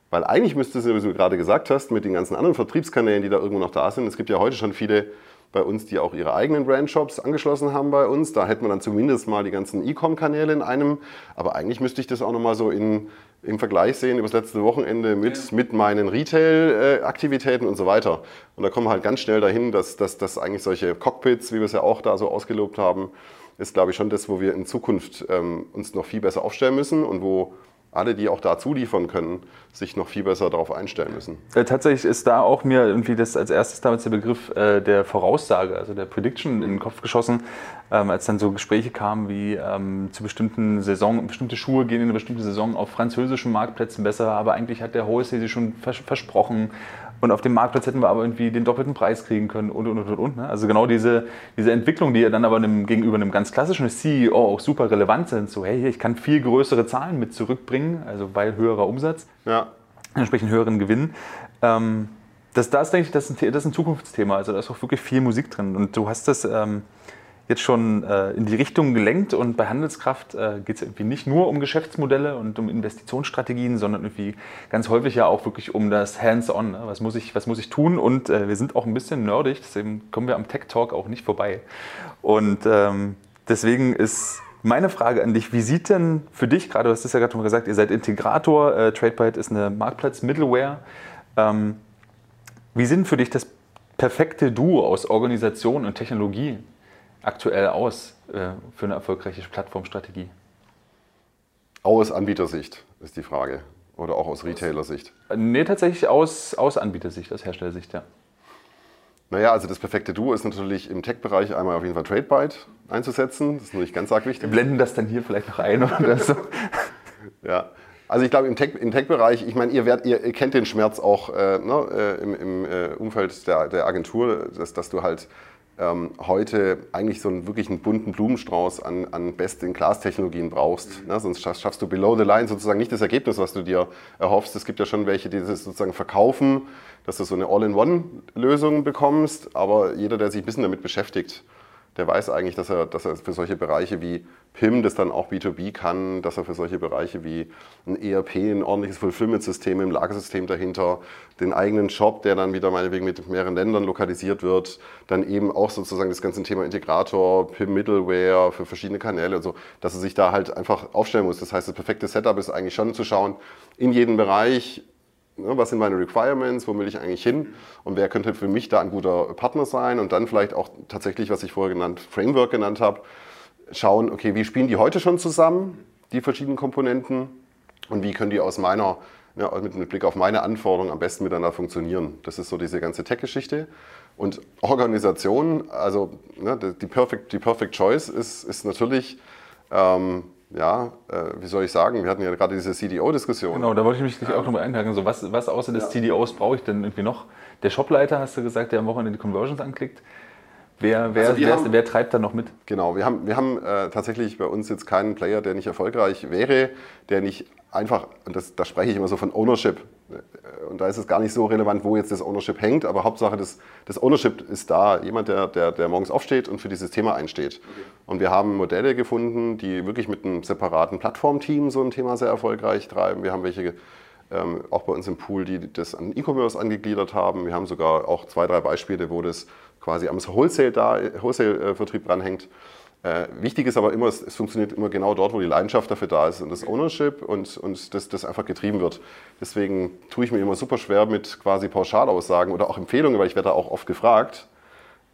Weil 0.10 0.24
eigentlich 0.24 0.56
müsste 0.56 0.80
es, 0.80 0.86
wie 0.86 1.00
du 1.00 1.14
gerade 1.14 1.38
gesagt 1.38 1.70
hast, 1.70 1.92
mit 1.92 2.06
den 2.06 2.14
ganzen 2.14 2.36
anderen 2.36 2.56
Vertriebskanälen, 2.56 3.24
die 3.24 3.30
da 3.30 3.38
irgendwo 3.38 3.60
noch 3.60 3.72
da 3.72 3.92
sind, 3.92 4.08
es 4.08 4.16
gibt 4.16 4.30
ja 4.30 4.40
heute 4.40 4.56
schon 4.56 4.74
viele 4.74 5.08
bei 5.52 5.62
uns, 5.62 5.86
die 5.86 6.00
auch 6.00 6.14
ihre 6.14 6.34
eigenen 6.34 6.66
Brandshops 6.66 7.20
angeschlossen 7.20 7.74
haben 7.74 7.92
bei 7.92 8.06
uns. 8.06 8.34
Da 8.34 8.48
hätte 8.48 8.62
man 8.62 8.70
dann 8.70 8.82
zumindest 8.82 9.28
mal 9.28 9.44
die 9.44 9.52
ganzen 9.52 9.88
E-Com-Kanäle 9.88 10.54
in 10.54 10.62
einem. 10.62 11.00
Aber 11.36 11.56
eigentlich 11.56 11.80
müsste 11.80 12.02
ich 12.02 12.08
das 12.08 12.22
auch 12.22 12.32
nochmal 12.32 12.56
so 12.56 12.70
in, 12.70 13.08
im 13.44 13.60
Vergleich 13.60 13.98
sehen 13.98 14.18
über 14.18 14.28
das 14.28 14.34
letzte 14.34 14.62
Wochenende 14.64 15.16
mit, 15.16 15.38
ja. 15.38 15.56
mit 15.56 15.74
meinen 15.74 16.10
Retail-Aktivitäten 16.10 17.66
und 17.66 17.76
so 17.76 17.86
weiter. 17.86 18.24
Und 18.56 18.64
da 18.64 18.70
kommen 18.70 18.88
wir 18.88 18.92
halt 18.92 19.04
ganz 19.04 19.20
schnell 19.20 19.42
dahin, 19.42 19.72
dass, 19.72 19.96
dass, 19.96 20.18
dass 20.18 20.38
eigentlich 20.38 20.64
solche 20.64 20.96
Cockpits, 20.96 21.52
wie 21.52 21.58
wir 21.58 21.66
es 21.66 21.72
ja 21.72 21.82
auch 21.82 22.02
da 22.02 22.18
so 22.18 22.30
ausgelobt 22.30 22.78
haben, 22.78 23.12
ist, 23.58 23.74
glaube 23.74 23.92
ich, 23.92 23.98
schon 23.98 24.10
das, 24.10 24.30
wo 24.30 24.40
wir 24.40 24.54
in 24.54 24.66
Zukunft 24.66 25.26
ähm, 25.30 25.66
uns 25.74 25.96
noch 25.96 26.06
viel 26.06 26.22
besser 26.22 26.44
aufstellen 26.44 26.76
müssen 26.76 27.04
und 27.04 27.22
wo 27.22 27.54
alle, 27.98 28.16
die 28.16 28.30
auch 28.30 28.40
da 28.40 28.58
zuliefern 28.58 29.08
können, 29.08 29.42
sich 29.74 29.96
noch 29.96 30.08
viel 30.08 30.24
besser 30.24 30.50
darauf 30.50 30.72
einstellen 30.72 31.14
müssen. 31.14 31.38
Äh, 31.56 31.66
tatsächlich 31.66 32.06
ist 32.06 32.28
da 32.28 32.42
auch 32.42 32.64
mir 32.64 32.86
irgendwie 32.86 33.16
das 33.16 33.38
als 33.38 33.50
erstes 33.50 33.82
damals 33.82 34.04
der 34.04 34.10
Begriff 34.12 34.50
äh, 34.56 34.82
der 34.82 35.06
Voraussage, 35.06 35.78
also 35.78 35.94
der 35.94 36.06
Prediction 36.06 36.64
in 36.64 36.70
den 36.70 36.80
Kopf 36.80 37.02
geschossen, 37.02 37.44
ähm, 37.92 38.10
als 38.10 38.26
dann 38.26 38.40
so 38.40 38.52
Gespräche 38.52 38.90
kamen 38.90 39.30
wie 39.30 39.56
ähm, 39.56 40.10
zu 40.12 40.24
bestimmten 40.24 40.82
Saison, 40.82 41.28
bestimmte 41.28 41.56
Schuhe 41.56 41.86
gehen 41.86 41.98
in 41.98 42.04
eine 42.04 42.14
bestimmte 42.14 42.44
Saison 42.44 42.76
auf 42.76 42.90
französischen 42.90 43.52
Marktplätzen 43.52 44.04
besser, 44.04 44.32
aber 44.32 44.54
eigentlich 44.54 44.82
hat 44.82 44.96
der 44.96 45.08
Wholesale 45.08 45.42
sie 45.42 45.50
schon 45.50 45.74
vers 45.74 45.98
versprochen 45.98 46.72
und 47.20 47.32
auf 47.32 47.42
dem 47.42 47.54
Marktplatz 47.54 47.88
hätten 47.88 48.02
wir 48.02 48.10
aber 48.10 48.22
irgendwie 48.22 48.52
den 48.52 48.64
doppelten 48.64 48.94
Preis 48.94 49.26
kriegen 49.26 49.48
können 49.48 49.72
und 49.72 49.88
und 49.88 49.98
und 49.98 50.20
und. 50.20 50.38
Ne? 50.38 50.48
Also 50.48 50.68
genau 50.68 50.86
diese, 50.86 51.28
diese 51.58 51.72
Entwicklung, 51.72 52.14
die 52.14 52.20
ja 52.22 52.30
dann 52.30 52.46
aber 52.46 52.58
einem, 52.58 52.86
gegenüber 52.86 53.16
einem 53.16 53.32
ganz 53.32 53.52
klassischen 53.52 53.90
CEO 53.90 54.36
auch 54.36 54.60
super 54.60 54.92
relevant 54.92 55.30
sind. 55.30 55.50
So, 55.50 55.66
hey, 55.66 55.88
ich 55.88 56.00
kann 56.00 56.16
viel 56.16 56.42
größere 56.42 56.86
Zahlen 56.86 57.20
mit 57.20 57.34
zurückbringen, 57.34 58.04
also 58.06 58.30
weil 58.34 58.56
höherer 58.56 58.88
Umsatz, 58.88 59.28
ja. 59.46 59.68
entsprechend 60.14 60.50
höheren 60.52 60.78
Gewinn. 60.78 61.12
Ähm, 61.62 62.10
das, 62.54 62.70
das 62.70 62.92
denke 62.92 63.08
ich, 63.08 63.12
das 63.12 63.30
ist, 63.30 63.42
ein, 63.42 63.52
das 63.52 63.64
ist 63.64 63.72
ein 63.72 63.74
Zukunftsthema. 63.74 64.36
Also 64.36 64.52
da 64.52 64.60
ist 64.60 64.70
auch 64.70 64.82
wirklich 64.82 65.02
viel 65.02 65.22
Musik 65.22 65.50
drin. 65.52 65.76
Und 65.76 65.96
du 65.96 66.10
hast 66.10 66.28
das 66.28 66.46
ähm, 66.46 66.84
jetzt 67.48 67.62
schon 67.62 68.04
äh, 68.04 68.32
in 68.32 68.46
die 68.46 68.56
Richtung 68.56 68.94
gelenkt 68.94 69.34
und 69.34 69.56
bei 69.56 69.68
Handelskraft 69.68 70.36
äh, 70.36 70.60
geht 70.66 70.78
es 70.78 70.82
irgendwie 70.82 71.06
nicht 71.06 71.28
nur 71.28 71.48
um 71.48 71.60
Geschäftsmodelle 71.60 72.36
und 72.36 72.60
um 72.60 72.68
Investitionsstrategien, 72.68 73.78
sondern 73.78 74.04
irgendwie 74.04 74.36
ganz 74.70 74.90
häufig 74.90 75.16
ja 75.16 75.26
auch 75.26 75.46
wirklich 75.46 75.74
um 75.74 75.90
das 75.90 76.22
Hands-on. 76.22 76.72
Ne? 76.72 76.82
Was, 76.86 77.00
muss 77.00 77.16
ich, 77.16 77.36
was 77.36 77.48
muss 77.48 77.60
ich 77.60 77.70
tun? 77.70 77.98
Und 78.00 78.30
äh, 78.30 78.48
wir 78.48 78.56
sind 78.56 78.76
auch 78.76 78.86
ein 78.86 78.94
bisschen 78.94 79.26
nerdig, 79.26 79.62
deswegen 79.62 80.12
kommen 80.12 80.28
wir 80.28 80.36
am 80.36 80.48
Tech 80.48 80.64
Talk 80.68 80.94
auch 80.94 81.08
nicht 81.08 81.24
vorbei. 81.24 81.62
Und 82.22 82.60
ähm, 82.66 83.16
deswegen 83.48 83.94
ist 83.94 84.42
meine 84.64 84.90
Frage 84.90 85.24
an 85.24 85.34
dich, 85.34 85.54
wie 85.54 85.62
sieht 85.62 85.88
denn 85.88 86.24
für 86.34 86.50
dich, 86.50 86.70
gerade 86.70 86.90
du 86.90 86.92
hast 86.92 87.06
es 87.06 87.14
ja 87.14 87.20
gerade 87.20 87.32
schon 87.32 87.44
gesagt, 87.44 87.68
ihr 87.68 87.76
seid 87.76 87.92
Integrator, 87.92 88.76
äh, 88.76 88.92
TradeByte 88.92 89.40
ist 89.40 89.52
eine 89.52 89.70
Marktplatz-Middleware. 89.70 90.80
Ähm, 91.38 91.78
wie 92.74 92.86
sind 92.86 93.08
für 93.08 93.16
dich 93.16 93.30
das 93.30 93.48
perfekte 93.98 94.52
Duo 94.52 94.86
aus 94.86 95.10
Organisation 95.10 95.86
und 95.86 95.96
Technologie 95.96 96.60
aktuell 97.22 97.68
aus 97.68 98.16
äh, 98.30 98.52
für 98.76 98.86
eine 98.86 98.96
erfolgreiche 98.96 99.42
Plattformstrategie? 99.50 100.30
Aus 101.84 102.12
Anbietersicht 102.12 102.84
ist 103.00 103.18
die 103.18 103.24
Frage. 103.24 103.62
Oder 103.96 104.14
auch 104.16 104.28
aus 104.28 104.44
Retailer-Sicht? 104.44 105.12
Nee, 105.36 105.64
tatsächlich 105.64 106.08
aus, 106.08 106.54
aus 106.54 106.78
Anbietersicht, 106.78 107.34
aus 107.34 107.46
Herstellersicht, 107.46 107.94
ja. 107.94 108.04
Naja, 109.30 109.52
also 109.52 109.68
das 109.68 109.80
perfekte 109.80 110.14
Duo 110.14 110.34
ist 110.34 110.46
natürlich 110.46 110.90
im 110.90 111.04
Tech-Bereich 111.04 111.54
einmal 111.56 111.76
auf 111.76 111.84
jeden 111.84 111.96
Fall 111.96 112.04
TradeByte 112.04 112.56
einzusetzen. 112.88 113.56
Das 113.56 113.64
ist 113.64 113.74
natürlich 113.74 113.94
ganz 113.94 114.12
arg 114.12 114.26
wichtig. 114.26 114.44
Wir 114.44 114.50
blenden 114.50 114.78
das 114.78 114.94
dann 114.94 115.08
hier 115.08 115.22
vielleicht 115.22 115.50
noch 115.50 115.60
ein 115.60 115.84
oder 115.84 116.18
so. 116.18 116.36
ja, 117.42 117.72
also 118.08 118.24
ich 118.24 118.32
glaube 118.32 118.48
im 118.48 118.56
Tech-Bereich, 118.56 119.40
Tech 119.40 119.50
ich 119.50 119.56
meine, 119.56 119.74
ihr, 119.74 119.86
werdet, 119.86 120.06
ihr, 120.06 120.24
ihr, 120.24 120.32
kennt 120.32 120.54
den 120.54 120.66
Schmerz 120.66 121.00
auch 121.00 121.36
äh, 121.36 121.60
ne, 121.60 121.88
äh, 121.92 122.24
im, 122.24 122.36
im 122.36 122.66
äh, 122.66 122.88
Umfeld 122.98 123.46
der, 123.48 123.68
der 123.68 123.86
Agentur, 123.86 124.50
dass, 124.56 124.74
dass, 124.74 124.90
du 124.90 125.02
halt 125.02 125.28
ähm, 125.80 126.12
heute 126.20 126.88
eigentlich 126.92 127.22
so 127.22 127.30
einen 127.30 127.48
wirklich 127.48 127.70
einen 127.70 127.80
bunten 127.80 128.12
Blumenstrauß 128.12 128.82
an, 128.82 129.08
an 129.12 129.36
Best-in-Class-Technologien 129.36 130.50
brauchst. 130.50 131.02
Mhm. 131.04 131.08
Ne? 131.08 131.20
Sonst 131.20 131.42
schaffst, 131.42 131.82
du 131.82 131.88
below 131.88 132.18
the 132.18 132.24
line 132.24 132.48
sozusagen 132.48 132.80
nicht 132.80 132.92
das 132.92 133.02
Ergebnis, 133.02 133.38
was 133.38 133.54
du 133.54 133.64
dir 133.64 133.88
erhoffst. 134.20 134.56
Es 134.56 134.66
gibt 134.66 134.80
ja 134.80 134.86
schon 134.86 135.06
welche, 135.06 135.30
die 135.30 135.40
das 135.40 135.64
sozusagen 135.64 135.94
verkaufen, 135.94 136.64
dass 137.06 137.18
du 137.18 137.24
so 137.24 137.36
eine 137.36 137.48
All-in-One-Lösung 137.48 138.84
bekommst, 138.84 139.56
aber 139.56 139.96
jeder, 139.96 140.18
der 140.18 140.32
sich 140.32 140.42
ein 140.42 140.46
bisschen 140.46 140.64
damit 140.64 140.82
beschäftigt, 140.82 141.44
der 141.98 142.08
weiß 142.08 142.30
eigentlich, 142.30 142.56
dass 142.56 142.70
er, 142.70 142.86
dass 142.86 143.06
er 143.06 143.16
für 143.18 143.34
solche 143.34 143.56
Bereiche 143.56 144.02
wie 144.02 144.26
PIM 144.54 144.84
das 144.84 144.96
dann 144.96 145.12
auch 145.12 145.32
B2B 145.32 145.72
kann, 145.72 146.22
dass 146.22 146.38
er 146.38 146.46
für 146.46 146.54
solche 146.54 146.80
Bereiche 146.80 147.24
wie 147.24 147.52
ein 147.86 148.02
ERP, 148.02 148.36
ein 148.36 148.64
ordentliches 148.64 148.98
Fulfillment-System 149.00 149.82
im 149.82 149.92
Lagersystem 149.92 150.48
dahinter, 150.48 151.00
den 151.40 151.54
eigenen 151.54 151.90
Shop, 151.90 152.22
der 152.22 152.36
dann 152.36 152.54
wieder 152.54 152.72
meinetwegen 152.72 153.06
mit 153.06 153.28
mehreren 153.28 153.56
Ländern 153.56 153.84
lokalisiert 153.84 154.44
wird, 154.44 154.80
dann 155.08 155.28
eben 155.28 155.52
auch 155.52 155.70
sozusagen 155.70 156.10
das 156.10 156.22
ganze 156.22 156.42
Thema 156.44 156.66
Integrator, 156.66 157.52
PIM 157.52 157.74
Middleware 157.74 158.52
für 158.52 158.66
verschiedene 158.66 159.00
Kanäle 159.00 159.36
und 159.36 159.44
so, 159.44 159.56
dass 159.82 159.94
er 159.94 160.00
sich 160.00 160.14
da 160.14 160.32
halt 160.32 160.56
einfach 160.56 160.94
aufstellen 160.94 161.26
muss. 161.26 161.40
Das 161.40 161.54
heißt, 161.54 161.68
das 161.68 161.76
perfekte 161.76 162.08
Setup 162.08 162.38
ist 162.38 162.50
eigentlich 162.50 162.76
schon 162.76 162.94
zu 162.94 163.04
schauen, 163.04 163.36
in 163.78 163.92
jedem 163.92 164.18
Bereich, 164.18 164.84
was 165.38 165.70
sind 165.70 165.80
meine 165.80 165.98
Requirements, 165.98 166.68
wo 166.68 166.78
will 166.78 166.88
ich 166.88 167.00
eigentlich 167.00 167.24
hin 167.24 167.54
und 167.84 167.96
wer 167.96 168.10
könnte 168.10 168.34
für 168.34 168.48
mich 168.48 168.70
da 168.70 168.80
ein 168.80 168.90
guter 168.90 169.34
Partner 169.36 169.66
sein 169.66 170.00
und 170.00 170.12
dann 170.12 170.28
vielleicht 170.28 170.54
auch 170.54 170.70
tatsächlich, 170.88 171.30
was 171.30 171.44
ich 171.44 171.52
vorher 171.52 171.74
genannt, 171.74 172.00
Framework 172.00 172.52
genannt 172.52 172.82
habe, 172.82 173.02
schauen, 173.72 174.12
okay, 174.12 174.36
wie 174.36 174.46
spielen 174.46 174.68
die 174.68 174.78
heute 174.78 175.00
schon 175.00 175.20
zusammen, 175.20 175.84
die 176.12 176.22
verschiedenen 176.22 176.58
Komponenten 176.58 177.30
und 177.90 178.04
wie 178.04 178.12
können 178.12 178.32
die 178.32 178.40
aus 178.40 178.58
meiner, 178.58 178.98
ja, 179.36 179.52
mit, 179.60 179.90
Blick 179.90 180.04
auf 180.04 180.16
meine 180.16 180.42
Anforderungen 180.42 180.92
am 180.92 181.00
besten 181.00 181.24
miteinander 181.24 181.52
funktionieren. 181.52 182.18
Das 182.24 182.40
ist 182.40 182.50
so 182.50 182.58
diese 182.58 182.80
ganze 182.80 183.04
Tech-Geschichte. 183.04 183.68
Und 184.16 184.42
Organisation, 184.62 185.70
also 185.70 186.18
ne, 186.38 186.58
die, 186.58 186.88
Perfect, 186.88 187.32
die 187.34 187.40
Perfect 187.40 187.76
Choice 187.76 188.10
ist, 188.10 188.44
ist 188.44 188.66
natürlich 188.66 189.20
ähm, 189.70 190.24
ja, 190.50 190.94
äh, 191.10 191.24
wie 191.42 191.48
soll 191.48 191.64
ich 191.66 191.72
sagen, 191.72 192.04
wir 192.04 192.10
hatten 192.10 192.22
ja 192.22 192.34
gerade 192.34 192.56
diese 192.56 192.72
CDO-Diskussion. 192.72 193.56
Genau, 193.56 193.74
da 193.74 193.84
wollte 193.84 194.04
ich 194.06 194.22
mich 194.22 194.34
auch 194.34 194.46
nochmal 194.46 194.64
einhaken. 194.64 194.94
So, 194.94 195.04
was, 195.06 195.32
was 195.32 195.50
außer 195.50 195.74
des 195.74 195.84
ja. 195.84 195.90
CDOs 195.90 196.34
brauche 196.34 196.56
ich 196.56 196.64
denn 196.64 196.84
irgendwie 196.84 197.04
noch? 197.04 197.26
Der 197.64 197.70
Shopleiter, 197.70 198.20
hast 198.20 198.38
du 198.38 198.44
gesagt, 198.44 198.72
der 198.72 198.80
am 198.80 198.86
Wochenende 198.86 199.12
die 199.14 199.18
Conversions 199.18 199.60
anklickt. 199.60 200.02
Wer, 200.80 201.16
wer, 201.16 201.30
Also 201.30 201.42
wer, 201.42 201.56
haben- 201.56 201.72
wer 201.74 201.84
treibt 201.86 202.14
da 202.14 202.20
noch 202.20 202.34
mit? 202.34 202.48
Genau, 202.68 202.96
wir 202.96 203.04
haben, 203.04 203.26
wir 203.26 203.36
haben 203.36 203.58
äh, 203.58 203.90
tatsächlich 203.90 204.38
bei 204.38 204.46
uns 204.46 204.70
jetzt 204.70 204.86
keinen 204.86 205.16
Player, 205.16 205.42
der 205.42 205.56
nicht 205.56 205.66
erfolgreich 205.68 206.30
wäre, 206.30 206.70
der 207.10 207.22
nicht 207.22 207.48
einfach, 207.78 208.08
und 208.26 208.36
das, 208.36 208.56
da 208.56 208.66
spreche 208.66 208.92
ich 208.92 208.98
immer 208.98 209.08
so 209.08 209.18
von 209.18 209.34
Ownership, 209.34 209.80
und 210.70 210.82
da 210.82 210.88
ist 210.88 210.98
es 210.98 211.08
gar 211.08 211.20
nicht 211.20 211.34
so 211.34 211.46
relevant, 211.46 211.84
wo 211.84 211.96
jetzt 211.96 212.12
das 212.12 212.22
Ownership 212.22 212.62
hängt, 212.62 212.86
aber 212.86 213.04
Hauptsache, 213.04 213.38
das, 213.38 213.60
das 213.86 214.02
Ownership 214.02 214.42
ist 214.50 214.70
da, 214.70 215.02
jemand, 215.02 215.28
der, 215.28 215.48
der, 215.48 215.72
der 215.72 215.88
morgens 215.88 216.12
aufsteht 216.12 216.48
und 216.48 216.60
für 216.60 216.70
dieses 216.70 216.92
Thema 216.92 217.16
einsteht. 217.16 217.62
Und 218.06 218.20
wir 218.20 218.32
haben 218.32 218.56
Modelle 218.56 218.96
gefunden, 218.96 219.58
die 219.58 219.86
wirklich 219.86 220.08
mit 220.08 220.26
einem 220.26 220.44
separaten 220.44 221.00
Plattformteam 221.00 221.72
so 221.72 221.82
ein 221.82 221.92
Thema 221.92 222.18
sehr 222.18 222.30
erfolgreich 222.30 222.88
treiben. 222.88 223.24
Wir 223.24 223.32
haben 223.32 223.44
welche 223.44 223.76
ähm, 224.32 224.64
auch 224.72 224.84
bei 224.84 224.94
uns 224.94 225.08
im 225.08 225.18
Pool, 225.18 225.46
die 225.46 225.72
das 225.72 225.96
an 225.96 226.12
E-Commerce 226.16 226.60
angegliedert 226.60 227.14
haben. 227.14 227.46
Wir 227.46 227.54
haben 227.54 227.66
sogar 227.66 228.08
auch 228.08 228.26
zwei, 228.26 228.48
drei 228.48 228.62
Beispiele, 228.62 229.10
wo 229.10 229.22
das 229.22 229.48
quasi 229.80 230.08
am 230.08 230.18
Wholesale 230.18 231.14
Wholesale-Vertrieb 231.22 232.06
dranhängt. 232.06 232.50
Äh, 233.04 233.28
wichtig 233.40 233.68
ist 233.68 233.78
aber 233.78 233.94
immer, 233.94 234.08
es, 234.08 234.22
es 234.22 234.36
funktioniert 234.36 234.74
immer 234.74 234.90
genau 234.90 235.14
dort, 235.14 235.34
wo 235.34 235.40
die 235.40 235.46
Leidenschaft 235.46 235.90
dafür 235.90 236.08
da 236.08 236.28
ist 236.28 236.42
und 236.42 236.50
das 236.50 236.66
Ownership 236.66 237.22
und, 237.22 237.58
und 237.58 237.94
das, 237.94 238.10
das 238.10 238.26
einfach 238.26 238.46
getrieben 238.46 238.80
wird. 238.80 239.00
Deswegen 239.40 239.92
tue 240.10 240.26
ich 240.26 240.32
mir 240.32 240.40
immer 240.40 240.56
super 240.56 240.78
schwer 240.78 241.06
mit 241.06 241.40
quasi 241.42 241.68
Pauschalaussagen 241.68 242.54
oder 242.54 242.70
auch 242.70 242.78
Empfehlungen, 242.78 243.20
weil 243.20 243.28
ich 243.28 243.36
werde 243.36 243.50
da 243.50 243.56
auch 243.56 243.70
oft 243.70 243.86
gefragt. 243.86 244.48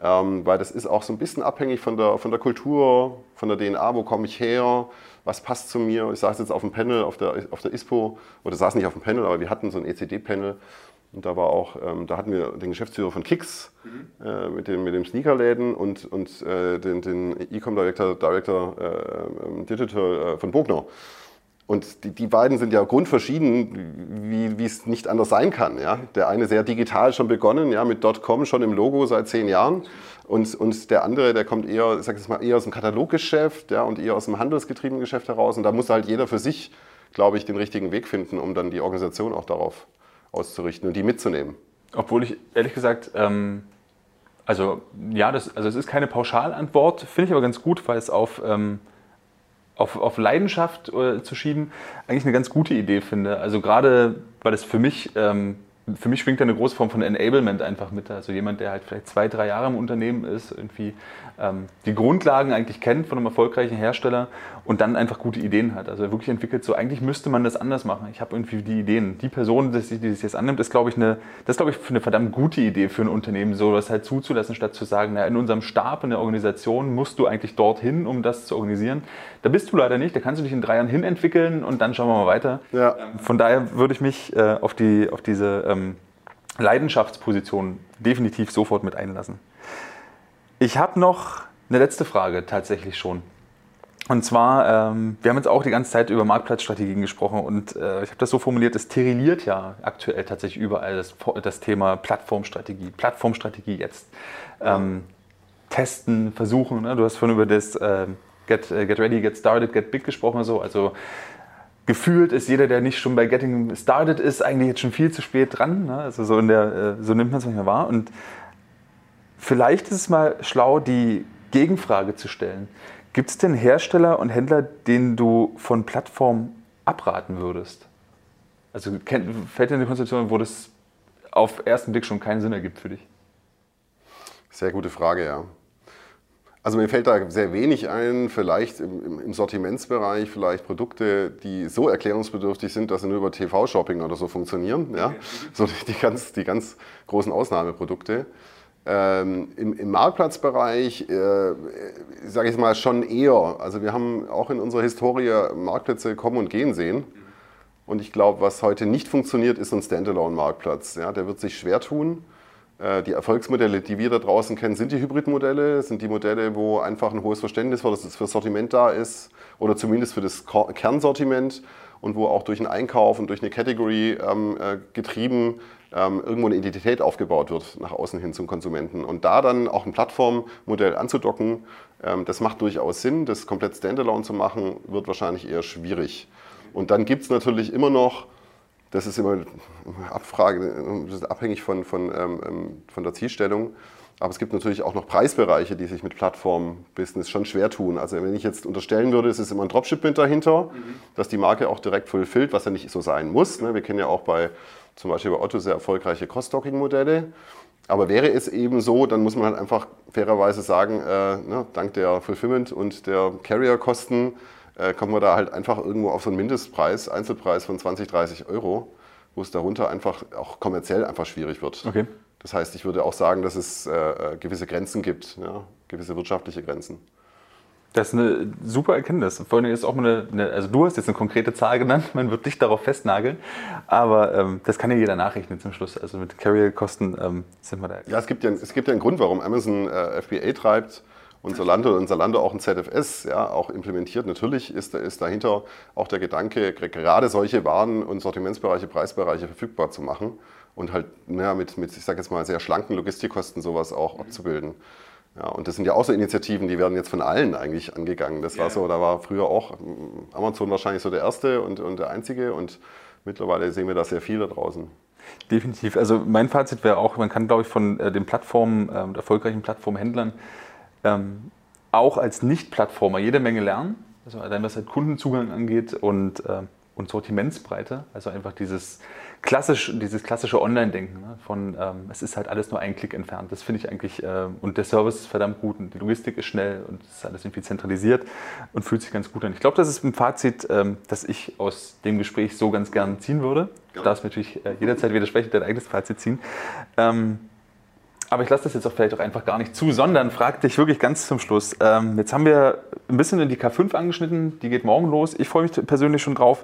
Ähm, 0.02 0.46
weil 0.46 0.58
das 0.58 0.72
ist 0.72 0.86
auch 0.88 1.04
so 1.04 1.14
ein 1.14 1.18
bisschen 1.18 1.44
abhängig 1.44 1.80
von 1.80 1.96
der, 1.96 2.18
von 2.18 2.32
der 2.32 2.40
Kultur, 2.40 3.24
von 3.36 3.48
der 3.48 3.58
DNA, 3.58 3.96
wo 3.96 4.04
komme 4.04 4.26
ich 4.26 4.40
her, 4.40 4.88
was 5.24 5.42
passt 5.42 5.70
zu 5.70 5.80
mir. 5.80 6.12
Ich 6.12 6.20
saß 6.20 6.40
jetzt 6.40 6.52
auf 6.52 6.62
dem 6.62 6.72
Panel 6.72 7.04
auf 7.04 7.18
der, 7.18 7.48
auf 7.52 7.62
der 7.62 7.72
ISPO, 7.74 8.18
oder 8.44 8.56
saß 8.56 8.76
nicht 8.76 8.86
auf 8.86 8.94
dem 8.94 9.02
Panel, 9.02 9.26
aber 9.26 9.40
wir 9.40 9.50
hatten 9.50 9.72
so 9.72 9.78
ein 9.78 9.86
ECD-Panel. 9.86 10.58
Und 11.14 11.26
da 11.26 11.36
war 11.36 11.48
auch, 11.48 11.76
ähm, 11.76 12.08
da 12.08 12.18
hatten 12.18 12.32
wir 12.32 12.54
den 12.54 12.72
Geschäftsführer 12.72 13.12
von 13.12 13.24
Kicks 13.24 13.72
äh, 14.24 14.50
mit, 14.50 14.68
dem, 14.68 14.84
mit 14.84 14.96
dem 14.96 15.06
Sneakerläden 15.06 15.76
und, 15.76 16.12
und 16.12 16.42
äh, 16.42 16.80
den, 16.80 17.02
den 17.02 17.36
E-Com 17.52 17.76
Director, 17.76 18.16
Director 18.16 18.76
äh, 18.80 19.46
ähm, 19.46 19.66
Digital 19.68 20.34
äh, 20.34 20.38
von 20.40 20.52
Bogner. 20.52 20.86
Und 21.66 22.04
die, 22.04 22.10
die 22.10 22.28
beiden 22.28 22.58
sind 22.58 22.74
ja 22.74 22.84
grundverschieden, 22.84 24.30
wie, 24.30 24.58
wie 24.58 24.66
es 24.66 24.86
nicht 24.86 25.08
anders 25.08 25.30
sein 25.30 25.52
kann. 25.52 25.80
Ja? 25.80 26.00
Der 26.16 26.28
eine 26.28 26.48
sehr 26.48 26.64
digital 26.64 27.14
schon 27.14 27.28
begonnen, 27.28 27.72
ja, 27.72 27.86
mit 27.86 28.02
.com 28.22 28.46
schon 28.46 28.64
im 28.64 28.74
Logo 28.74 29.06
seit 29.06 29.28
zehn 29.28 29.48
Jahren. 29.48 29.84
Und, 30.28 30.56
und 30.56 30.90
der 30.90 31.04
andere, 31.04 31.34
der 31.34 31.46
kommt 31.46 31.70
eher, 31.70 31.98
ich 32.00 32.06
sag 32.06 32.18
jetzt 32.18 32.28
mal, 32.28 32.44
eher 32.44 32.58
aus 32.58 32.64
dem 32.64 32.74
Kataloggeschäft 32.74 33.72
ja, 33.72 33.84
und 33.84 34.00
eher 34.00 34.16
aus 34.16 34.26
dem 34.26 34.40
handelsgetriebenen 34.40 35.00
Geschäft 35.00 35.28
heraus. 35.30 35.58
Und 35.58 35.64
da 35.64 35.72
muss 35.72 35.90
halt 35.90 36.06
jeder 36.06 36.28
für 36.28 36.40
sich, 36.40 36.72
glaube 37.14 37.38
ich, 37.38 37.46
den 37.46 37.56
richtigen 37.56 37.92
Weg 37.92 38.08
finden, 38.08 38.40
um 38.40 38.56
dann 38.56 38.72
die 38.72 38.82
Organisation 38.82 39.32
auch 39.34 39.46
darauf 39.46 39.88
auszurichten 40.34 40.88
und 40.88 40.98
die 40.98 41.04
mitzunehmen. 41.04 41.56
Obwohl 41.96 42.24
ich 42.24 42.38
ehrlich 42.54 42.74
gesagt, 42.74 43.12
ähm, 43.16 43.64
also 44.46 44.82
ja, 45.12 45.32
das, 45.32 45.56
also 45.56 45.70
es 45.70 45.76
ist 45.76 45.88
keine 45.88 46.08
Pauschalantwort, 46.08 47.02
finde 47.02 47.28
ich 47.28 47.32
aber 47.32 47.42
ganz 47.42 47.62
gut, 47.62 47.88
weil 47.88 47.98
es 47.98 48.10
auf, 48.10 48.42
ähm, 48.46 48.80
auf, 49.76 49.96
auf 49.96 50.18
Leidenschaft 50.18 50.90
äh, 50.90 51.24
zu 51.24 51.36
schieben 51.36 51.72
eigentlich 52.08 52.26
eine 52.26 52.34
ganz 52.34 52.50
gute 52.50 52.74
Idee 52.74 53.02
finde. 53.02 53.40
Also 53.40 53.62
gerade, 53.62 54.16
weil 54.42 54.54
es 54.54 54.64
für 54.64 54.80
mich, 54.80 55.12
ähm, 55.16 55.58
für 55.96 56.10
mich 56.10 56.22
schwingt 56.22 56.40
da 56.40 56.44
eine 56.44 56.56
große 56.56 56.76
Form 56.76 56.90
von 56.90 57.02
Enablement 57.02 57.62
einfach 57.62 57.92
mit. 57.92 58.12
Also 58.12 58.32
jemand, 58.32 58.60
der 58.60 58.72
halt 58.72 58.84
vielleicht 58.86 59.08
zwei, 59.08 59.28
drei 59.28 59.48
Jahre 59.48 59.68
im 59.68 59.78
Unternehmen 59.78 60.26
ist, 60.26 60.52
irgendwie 60.52 60.94
ähm, 61.40 61.68
die 61.86 61.96
Grundlagen 61.96 62.54
eigentlich 62.54 62.82
kennt 62.82 63.08
von 63.08 63.18
einem 63.18 63.28
erfolgreichen 63.28 63.78
Hersteller 63.78 64.28
und 64.66 64.80
dann 64.80 64.96
einfach 64.96 65.20
gute 65.20 65.40
Ideen 65.40 65.76
hat. 65.76 65.90
Also 65.90 66.12
wirklich 66.12 66.30
entwickelt 66.30 66.64
so, 66.64 66.74
eigentlich 66.74 67.02
müsste 67.02 67.30
man 67.30 67.44
das 67.44 67.58
anders 67.58 67.84
machen. 67.84 68.08
Ich 68.12 68.22
habe 68.22 68.36
irgendwie 68.36 68.62
die 68.62 68.80
Ideen. 68.80 69.18
Die 69.18 69.28
Person, 69.28 69.74
die 69.74 69.80
sich 69.82 70.00
sich 70.00 70.24
jetzt 70.24 70.36
annimmt, 70.36 70.60
ist, 70.60 70.70
glaube 70.70 70.90
ich, 70.90 70.96
eine, 70.96 71.18
das 71.46 71.56
ist, 71.56 71.58
glaube 71.58 71.72
ich, 71.72 71.78
eine 71.90 72.00
verdammt 72.00 72.32
gute 72.32 72.62
Idee 72.62 72.88
für 72.88 73.02
ein 73.02 73.10
Unternehmen, 73.10 73.56
sowas 73.56 73.90
halt 73.90 74.06
zuzulassen, 74.06 74.56
statt 74.56 74.74
zu 74.74 74.86
sagen, 74.86 75.14
na, 75.16 75.26
in 75.26 75.36
unserem 75.36 75.62
Stab, 75.62 76.04
in 76.04 76.12
der 76.12 76.20
Organisation 76.20 76.96
musst 76.96 77.20
du 77.20 77.28
eigentlich 77.28 77.56
dorthin, 77.56 78.08
um 78.08 78.24
das 78.24 78.46
zu 78.46 78.56
organisieren. 78.56 79.04
Da 79.42 79.50
bist 79.50 79.72
du 79.74 79.78
leider 79.78 79.98
nicht, 79.98 80.16
da 80.16 80.22
kannst 80.22 80.40
du 80.40 80.44
dich 80.44 80.54
in 80.54 80.62
drei 80.62 80.78
Jahren 80.78 80.88
hin 80.88 81.04
entwickeln 81.04 81.64
und 81.64 81.82
dann 81.82 81.94
schauen 81.94 82.08
wir 82.08 82.16
mal 82.16 82.28
weiter. 82.28 82.62
Ja. 82.72 82.96
Ähm, 82.98 83.20
Von 83.20 83.38
daher 83.38 83.74
würde 83.74 83.94
ich 83.94 84.00
mich 84.00 84.34
äh, 84.36 84.58
auf, 84.62 84.74
die, 84.74 85.10
auf 85.12 85.22
diese 85.22 85.66
ähm, 85.68 85.98
Leidenschaftsposition 86.58 87.80
definitiv 88.00 88.52
sofort 88.52 88.84
mit 88.84 88.96
einlassen. 88.96 89.40
Ich 90.60 90.78
habe 90.78 91.00
noch 91.00 91.42
eine 91.70 91.80
letzte 91.80 92.06
Frage 92.06 92.46
tatsächlich 92.46 92.98
schon. 92.98 93.24
Und 94.10 94.26
zwar, 94.26 94.92
ähm, 94.92 95.18
wir 95.22 95.30
haben 95.30 95.38
jetzt 95.38 95.48
auch 95.48 95.64
die 95.64 95.70
ganze 95.70 95.92
Zeit 95.92 96.10
über 96.10 96.26
Marktplatzstrategien 96.26 97.00
gesprochen 97.00 97.40
und 97.40 97.76
äh, 97.78 98.04
ich 98.04 98.10
habe 98.10 98.18
das 98.18 98.30
so 98.30 98.38
formuliert, 98.38 98.76
es 98.76 98.90
teriliert 98.90 99.46
ja 99.46 99.76
aktuell 99.82 100.26
tatsächlich 100.26 100.62
überall 100.62 100.98
das, 100.98 101.16
das 101.42 101.62
Thema 101.62 101.96
Plattformstrategie. 101.96 102.92
Plattformstrategie 102.92 103.76
jetzt 103.76 104.08
ähm, 104.60 105.04
testen, 105.70 106.34
versuchen. 106.34 106.82
Ne? 106.82 106.96
Du 106.98 107.06
hast 107.06 107.16
vorhin 107.16 107.36
über 107.36 107.46
das 107.46 107.80
ähm, 107.82 108.18
get, 108.48 108.72
äh, 108.72 108.86
get 108.86 109.00
Ready, 109.00 109.22
Get 109.22 109.38
Started, 109.38 109.72
Get 109.72 109.92
Big 109.92 110.04
gesprochen. 110.04 110.44
So. 110.44 110.62
Also 110.62 110.94
gefühlt 111.86 112.34
ist 112.34 112.50
jeder, 112.50 112.68
der 112.68 112.82
nicht 112.82 113.00
schon 113.00 113.16
bei 113.16 113.26
Getting 113.26 113.76
Started 113.76 114.20
ist, 114.20 114.44
eigentlich 114.44 114.68
jetzt 114.68 114.82
schon 114.82 114.92
viel 114.92 115.12
zu 115.12 115.22
spät 115.22 115.58
dran. 115.58 115.86
Ne? 115.86 115.98
Also 115.98 116.26
so, 116.26 116.38
in 116.40 116.50
der, 116.50 116.98
äh, 117.00 117.04
so 117.04 117.14
nimmt 117.14 117.32
man 117.32 117.40
es 117.40 117.46
manchmal 117.46 117.66
wahr. 117.66 117.88
Und 117.88 118.12
vielleicht 119.38 119.88
ist 119.88 119.96
es 119.96 120.10
mal 120.10 120.36
schlau, 120.42 120.80
die 120.80 121.26
Gegenfrage 121.52 122.16
zu 122.16 122.28
stellen. 122.28 122.68
Gibt 123.14 123.30
es 123.30 123.38
denn 123.38 123.54
Hersteller 123.54 124.20
und 124.20 124.30
Händler, 124.30 124.62
denen 124.62 125.16
du 125.16 125.54
von 125.58 125.86
Plattformen 125.86 126.64
abraten 126.86 127.38
würdest? 127.38 127.86
Also 128.74 128.92
fällt 129.06 129.70
dir 129.70 129.76
eine 129.76 129.86
Konstellation, 129.86 130.30
wo 130.32 130.38
das 130.40 130.70
auf 131.32 131.62
ersten 131.66 131.92
Blick 131.92 132.06
schon 132.06 132.20
keinen 132.20 132.42
Sinn 132.42 132.54
ergibt 132.54 132.80
für 132.80 132.90
dich? 132.90 133.06
Sehr 134.50 134.72
gute 134.72 134.90
Frage, 134.90 135.26
ja. 135.26 135.46
Also 136.64 136.78
mir 136.78 136.88
fällt 136.88 137.08
da 137.08 137.30
sehr 137.30 137.52
wenig 137.52 137.90
ein, 137.90 138.30
vielleicht 138.30 138.80
im, 138.80 139.06
im- 139.06 139.20
im 139.20 139.34
Sortimentsbereich, 139.34 140.30
vielleicht 140.30 140.66
Produkte, 140.66 141.30
die 141.30 141.68
so 141.68 141.90
erklärungsbedürftig 141.90 142.72
sind, 142.72 142.90
dass 142.90 143.02
sie 143.02 143.08
nur 143.08 143.18
über 143.18 143.32
TV-Shopping 143.32 144.02
oder 144.02 144.16
so 144.16 144.28
funktionieren. 144.28 144.96
Ja? 144.96 145.14
So 145.52 145.66
die, 145.66 145.86
die, 145.88 145.94
ganz, 145.94 146.32
die 146.32 146.46
ganz 146.46 146.78
großen 147.08 147.32
Ausnahmeprodukte. 147.34 148.26
Ähm, 148.86 149.50
im, 149.56 149.74
Im 149.74 149.92
Marktplatzbereich, 149.92 151.10
äh, 151.10 151.54
sage 152.26 152.50
ich 152.50 152.58
mal, 152.58 152.76
schon 152.76 153.04
eher. 153.04 153.56
Also 153.60 153.82
wir 153.82 153.94
haben 153.94 154.28
auch 154.30 154.50
in 154.50 154.60
unserer 154.60 154.82
Historie 154.82 155.32
Marktplätze 155.56 156.16
kommen 156.16 156.38
und 156.38 156.50
gehen 156.50 156.74
sehen. 156.74 157.06
Und 157.86 158.02
ich 158.02 158.12
glaube, 158.12 158.42
was 158.42 158.62
heute 158.62 158.86
nicht 158.86 159.08
funktioniert, 159.08 159.58
ist 159.58 159.74
ein 159.74 159.82
Standalone-Marktplatz. 159.82 160.96
Ja, 160.96 161.12
der 161.14 161.28
wird 161.28 161.40
sich 161.40 161.58
schwer 161.58 161.80
tun. 161.80 162.26
Äh, 162.78 163.04
Die 163.04 163.14
Erfolgsmodelle, 163.14 163.80
die 163.82 163.98
wir 163.98 164.10
da 164.10 164.20
draußen 164.20 164.58
kennen, 164.58 164.76
sind 164.76 164.92
die 164.92 165.00
Hybridmodelle, 165.00 165.82
sind 165.82 166.02
die 166.02 166.10
Modelle, 166.10 166.56
wo 166.56 166.80
einfach 166.80 167.14
ein 167.14 167.24
hohes 167.24 167.40
Verständnis 167.40 167.82
für 167.82 167.92
das 167.92 168.16
für 168.16 168.26
das 168.26 168.32
Sortiment 168.32 168.74
da 168.74 168.90
ist 168.90 169.30
oder 169.60 169.78
zumindest 169.78 170.14
für 170.14 170.22
das 170.22 170.46
Kernsortiment 170.74 171.64
und 172.04 172.16
wo 172.16 172.28
auch 172.28 172.44
durch 172.44 172.60
einen 172.60 172.68
Einkauf 172.68 173.18
und 173.18 173.28
durch 173.28 173.42
eine 173.42 173.50
Category 173.50 174.18
ähm, 174.22 174.58
äh, 174.60 174.78
getrieben 174.92 175.62
ähm, 175.96 176.22
irgendwo 176.26 176.48
eine 176.48 176.58
Identität 176.58 177.02
aufgebaut 177.02 177.50
wird 177.50 177.80
nach 177.80 177.94
außen 177.94 178.20
hin 178.20 178.34
zum 178.34 178.46
Konsumenten. 178.46 179.06
Und 179.06 179.24
da 179.24 179.42
dann 179.42 179.70
auch 179.70 179.86
ein 179.86 179.94
Plattformmodell 179.94 180.98
anzudocken, 180.98 181.64
ähm, 182.04 182.26
das 182.26 182.42
macht 182.42 182.60
durchaus 182.60 183.02
Sinn. 183.02 183.26
Das 183.26 183.48
komplett 183.48 183.78
standalone 183.78 184.24
zu 184.24 184.34
machen, 184.34 184.82
wird 184.86 185.08
wahrscheinlich 185.08 185.50
eher 185.50 185.64
schwierig. 185.64 186.28
Und 186.74 186.92
dann 186.92 187.06
gibt 187.06 187.22
es 187.22 187.30
natürlich 187.30 187.72
immer 187.72 187.90
noch 187.90 188.28
das 188.92 189.08
ist 189.08 189.18
immer 189.18 189.40
Abfrage, 190.12 191.06
das 191.08 191.16
ist 191.16 191.24
abhängig 191.24 191.64
von, 191.64 191.84
von, 191.84 192.14
ähm, 192.16 192.84
von 192.94 193.04
der 193.04 193.12
Zielstellung. 193.14 193.76
Aber 194.20 194.30
es 194.30 194.40
gibt 194.40 194.54
natürlich 194.54 194.84
auch 194.84 194.94
noch 194.94 195.08
Preisbereiche, 195.08 195.76
die 195.76 195.86
sich 195.86 196.04
mit 196.04 196.16
Plattform-Business 196.16 197.30
schon 197.30 197.46
schwer 197.46 197.70
tun. 197.70 197.98
Also 197.98 198.16
wenn 198.18 198.36
ich 198.36 198.44
jetzt 198.44 198.66
unterstellen 198.66 199.12
würde, 199.12 199.30
es 199.30 199.40
ist 199.40 199.52
immer 199.52 199.64
ein 199.64 199.70
Dropshipment 199.70 200.18
dahinter, 200.18 200.70
dass 201.16 201.28
die 201.28 201.38
Marke 201.38 201.68
auch 201.68 201.80
direkt 201.80 202.10
fulfillt, 202.10 202.54
was 202.54 202.66
ja 202.66 202.72
nicht 202.72 202.90
so 202.90 203.02
sein 203.02 203.32
muss. 203.32 203.60
Ne? 203.60 203.74
Wir 203.74 203.82
kennen 203.82 204.00
ja 204.00 204.08
auch 204.08 204.22
bei 204.22 204.50
zum 204.96 205.10
Beispiel 205.12 205.32
bei 205.32 205.40
Otto 205.40 205.60
sehr 205.60 205.74
erfolgreiche 205.74 206.28
Cross-Stocking-Modelle. 206.28 207.34
Aber 207.88 208.08
wäre 208.08 208.30
es 208.30 208.48
eben 208.48 208.80
so, 208.80 209.06
dann 209.06 209.24
muss 209.24 209.36
man 209.36 209.46
halt 209.46 209.58
einfach 209.58 209.88
fairerweise 210.12 210.62
sagen, 210.62 211.02
äh, 211.02 211.38
ne, 211.38 211.66
dank 211.74 211.94
der 211.94 212.22
Fulfillment 212.22 212.72
und 212.72 213.08
der 213.08 213.34
Carrier-Kosten 213.44 214.34
äh, 214.76 214.94
kommen 214.94 215.14
wir 215.14 215.20
da 215.20 215.36
halt 215.36 215.52
einfach 215.52 215.78
irgendwo 215.78 216.10
auf 216.10 216.24
so 216.24 216.30
einen 216.30 216.38
Mindestpreis, 216.38 217.10
Einzelpreis 217.10 217.66
von 217.66 217.78
20, 217.78 218.08
30 218.08 218.48
Euro, 218.48 218.94
wo 219.36 219.42
es 219.42 219.52
darunter 219.52 219.90
einfach 219.90 220.24
auch 220.38 220.60
kommerziell 220.60 221.04
einfach 221.04 221.26
schwierig 221.26 221.62
wird. 221.62 221.86
Okay. 221.86 222.06
Das 222.44 222.54
heißt, 222.54 222.76
ich 222.76 222.86
würde 222.86 223.04
auch 223.04 223.14
sagen, 223.14 223.42
dass 223.42 223.56
es 223.56 223.88
äh, 223.88 224.38
gewisse 224.40 224.68
Grenzen 224.68 225.02
gibt, 225.02 225.38
ja, 225.38 225.64
gewisse 225.88 226.16
wirtschaftliche 226.16 226.62
Grenzen. 226.62 227.00
Das 227.94 228.08
ist 228.08 228.16
eine 228.16 228.52
super 228.66 228.96
Erkenntnis. 228.96 229.44
Vor 229.48 229.60
allem 229.60 229.72
ist 229.72 229.86
auch 229.86 229.94
mal 229.94 230.06
eine, 230.06 230.28
eine, 230.32 230.50
also 230.52 230.68
du 230.68 230.86
hast 230.86 230.98
jetzt 230.98 231.08
eine 231.08 231.16
konkrete 231.16 231.54
Zahl 231.54 231.78
genannt, 231.78 232.16
man 232.16 232.32
wird 232.32 232.46
dich 232.46 232.58
darauf 232.58 232.82
festnageln, 232.82 233.38
aber 233.88 234.34
ähm, 234.34 234.62
das 234.66 234.80
kann 234.80 234.92
ja 234.92 234.98
jeder 234.98 235.16
nachrechnen 235.16 235.60
zum 235.60 235.74
Schluss. 235.74 235.98
Also 235.98 236.18
mit 236.18 236.38
Carrier-Kosten 236.38 237.16
ähm, 237.22 237.44
sind 237.62 237.82
wir 237.82 237.88
da. 237.88 238.00
Ja, 238.08 238.18
es 238.18 238.26
gibt 238.26 238.44
ja, 238.44 238.50
es 238.50 238.74
gibt 238.74 238.88
ja 238.88 238.94
einen 238.94 239.00
Grund, 239.00 239.20
warum 239.20 239.40
Amazon 239.40 239.88
äh, 239.88 240.22
FBA 240.22 240.52
treibt 240.54 241.04
und 241.44 241.56
Zalando 241.56 241.96
und 241.96 242.08
Zalando 242.08 242.40
auch 242.40 242.54
ein 242.54 242.60
ZFS 242.60 243.26
ja, 243.26 243.48
auch 243.48 243.70
implementiert. 243.70 244.26
Natürlich 244.26 244.74
ist, 244.74 244.96
ist 244.96 245.22
dahinter 245.22 245.64
auch 245.94 246.08
der 246.08 246.20
Gedanke, 246.20 246.74
gerade 246.74 247.30
solche 247.30 247.64
Waren 247.64 248.02
und 248.02 248.22
Sortimentsbereiche, 248.22 248.88
Preisbereiche 248.88 249.48
verfügbar 249.48 249.92
zu 249.92 250.02
machen 250.02 250.40
und 250.76 250.92
halt 250.92 251.06
ja, 251.28 251.54
mit, 251.54 251.78
mit, 251.78 251.96
ich 251.96 252.04
sage 252.04 252.20
jetzt 252.20 252.32
mal, 252.32 252.46
sehr 252.46 252.60
schlanken 252.60 252.96
Logistikkosten 252.96 253.62
sowas 253.62 253.94
auch 253.94 254.20
abzubilden. 254.20 254.74
Ja, 255.36 255.48
und 255.48 255.68
das 255.68 255.76
sind 255.76 255.86
ja 255.86 255.94
auch 255.94 256.06
so 256.06 256.14
Initiativen, 256.14 256.68
die 256.68 256.78
werden 256.78 256.96
jetzt 256.96 257.10
von 257.10 257.22
allen 257.22 257.56
eigentlich 257.56 257.96
angegangen. 257.96 258.42
Das 258.42 258.58
war 258.60 258.70
so, 258.70 258.88
da 258.88 259.02
war 259.02 259.20
früher 259.20 259.46
auch 259.46 259.78
Amazon 260.34 260.70
wahrscheinlich 260.70 261.02
so 261.02 261.10
der 261.10 261.22
erste 261.22 261.62
und, 261.62 261.80
und 261.80 261.98
der 261.98 262.12
einzige 262.12 262.54
und 262.54 262.80
mittlerweile 263.26 263.72
sehen 263.72 263.88
wir 263.88 263.96
da 263.96 264.04
sehr 264.04 264.22
viel 264.22 264.40
da 264.40 264.48
draußen. 264.48 264.88
Definitiv. 265.50 265.98
Also 265.98 266.20
mein 266.20 266.50
Fazit 266.50 266.84
wäre 266.84 266.98
auch, 266.98 267.18
man 267.18 267.30
kann, 267.30 267.48
glaube 267.48 267.64
ich, 267.64 267.68
von 267.68 268.00
äh, 268.00 268.12
den 268.12 268.26
Plattformen, 268.26 268.90
äh, 268.90 269.16
erfolgreichen 269.16 269.62
Plattformhändlern 269.62 270.34
ähm, 271.04 271.52
auch 271.92 272.18
als 272.18 272.44
Nicht-Plattformer 272.44 273.20
jede 273.20 273.40
Menge 273.40 273.62
lernen. 273.62 274.04
Also 274.26 274.40
allein 274.40 274.62
was 274.64 274.76
halt 274.76 274.86
Kundenzugang 274.86 275.52
angeht 275.52 275.94
und 275.94 276.46
äh, 276.46 276.64
und 276.96 277.10
Sortimentsbreite. 277.10 278.06
Also 278.14 278.30
einfach 278.30 278.54
dieses, 278.54 279.00
klassisch, 279.44 279.92
dieses 279.94 280.24
klassische 280.24 280.60
Online-Denken 280.62 281.22
ne? 281.22 281.38
von, 281.46 281.78
ähm, 281.80 282.08
es 282.10 282.24
ist 282.24 282.38
halt 282.38 282.48
alles 282.48 282.72
nur 282.72 282.80
ein 282.80 282.96
Klick 282.96 283.14
entfernt. 283.14 283.52
Das 283.52 283.62
finde 283.62 283.80
ich 283.80 283.90
eigentlich, 283.92 284.24
äh, 284.24 284.48
und 284.62 284.78
der 284.78 284.86
Service 284.86 285.16
ist 285.16 285.28
verdammt 285.28 285.62
gut 285.62 285.78
und 285.80 285.94
die 285.94 286.00
Logistik 286.00 286.38
ist 286.38 286.46
schnell 286.46 286.84
und 286.88 287.04
es 287.04 287.18
ist 287.18 287.26
alles 287.26 287.46
irgendwie 287.46 287.62
zentralisiert 287.62 288.26
und 288.72 288.84
fühlt 288.84 289.02
sich 289.02 289.12
ganz 289.12 289.32
gut 289.32 289.44
an. 289.44 289.54
Ich 289.54 289.60
glaube, 289.60 289.78
das 289.78 289.90
ist 289.90 290.04
ein 290.04 290.14
Fazit, 290.14 290.66
ähm, 290.70 290.98
das 291.08 291.26
ich 291.26 291.54
aus 291.60 292.00
dem 292.06 292.18
Gespräch 292.18 292.58
so 292.58 292.72
ganz 292.72 292.92
gern 292.92 293.20
ziehen 293.20 293.42
würde. 293.42 293.70
Du 293.94 294.02
darfst 294.02 294.24
natürlich 294.24 294.66
äh, 294.66 294.76
jederzeit 294.80 295.14
widersprechen, 295.14 295.50
dein 295.52 295.64
eigenes 295.64 295.88
Fazit 295.88 296.20
ziehen. 296.20 296.40
Ähm, 296.98 297.40
aber 298.34 298.44
ich 298.44 298.50
lasse 298.50 298.64
das 298.64 298.74
jetzt 298.74 298.86
auch 298.86 298.92
vielleicht 298.92 299.14
auch 299.14 299.20
einfach 299.20 299.46
gar 299.46 299.58
nicht 299.58 299.76
zu, 299.76 299.92
sondern 299.92 300.32
frage 300.32 300.60
dich 300.60 300.78
wirklich 300.78 301.00
ganz 301.00 301.28
zum 301.28 301.40
Schluss. 301.40 301.76
Ähm, 301.80 302.18
jetzt 302.18 302.34
haben 302.34 302.46
wir 302.46 302.84
ein 303.08 303.18
bisschen 303.18 303.40
in 303.40 303.50
die 303.50 303.58
K5 303.58 303.94
angeschnitten, 303.96 304.60
die 304.60 304.70
geht 304.70 304.84
morgen 304.84 305.10
los. 305.10 305.34
Ich 305.38 305.48
freue 305.48 305.64
mich 305.64 305.72
persönlich 305.86 306.22
schon 306.22 306.36
drauf. 306.36 306.64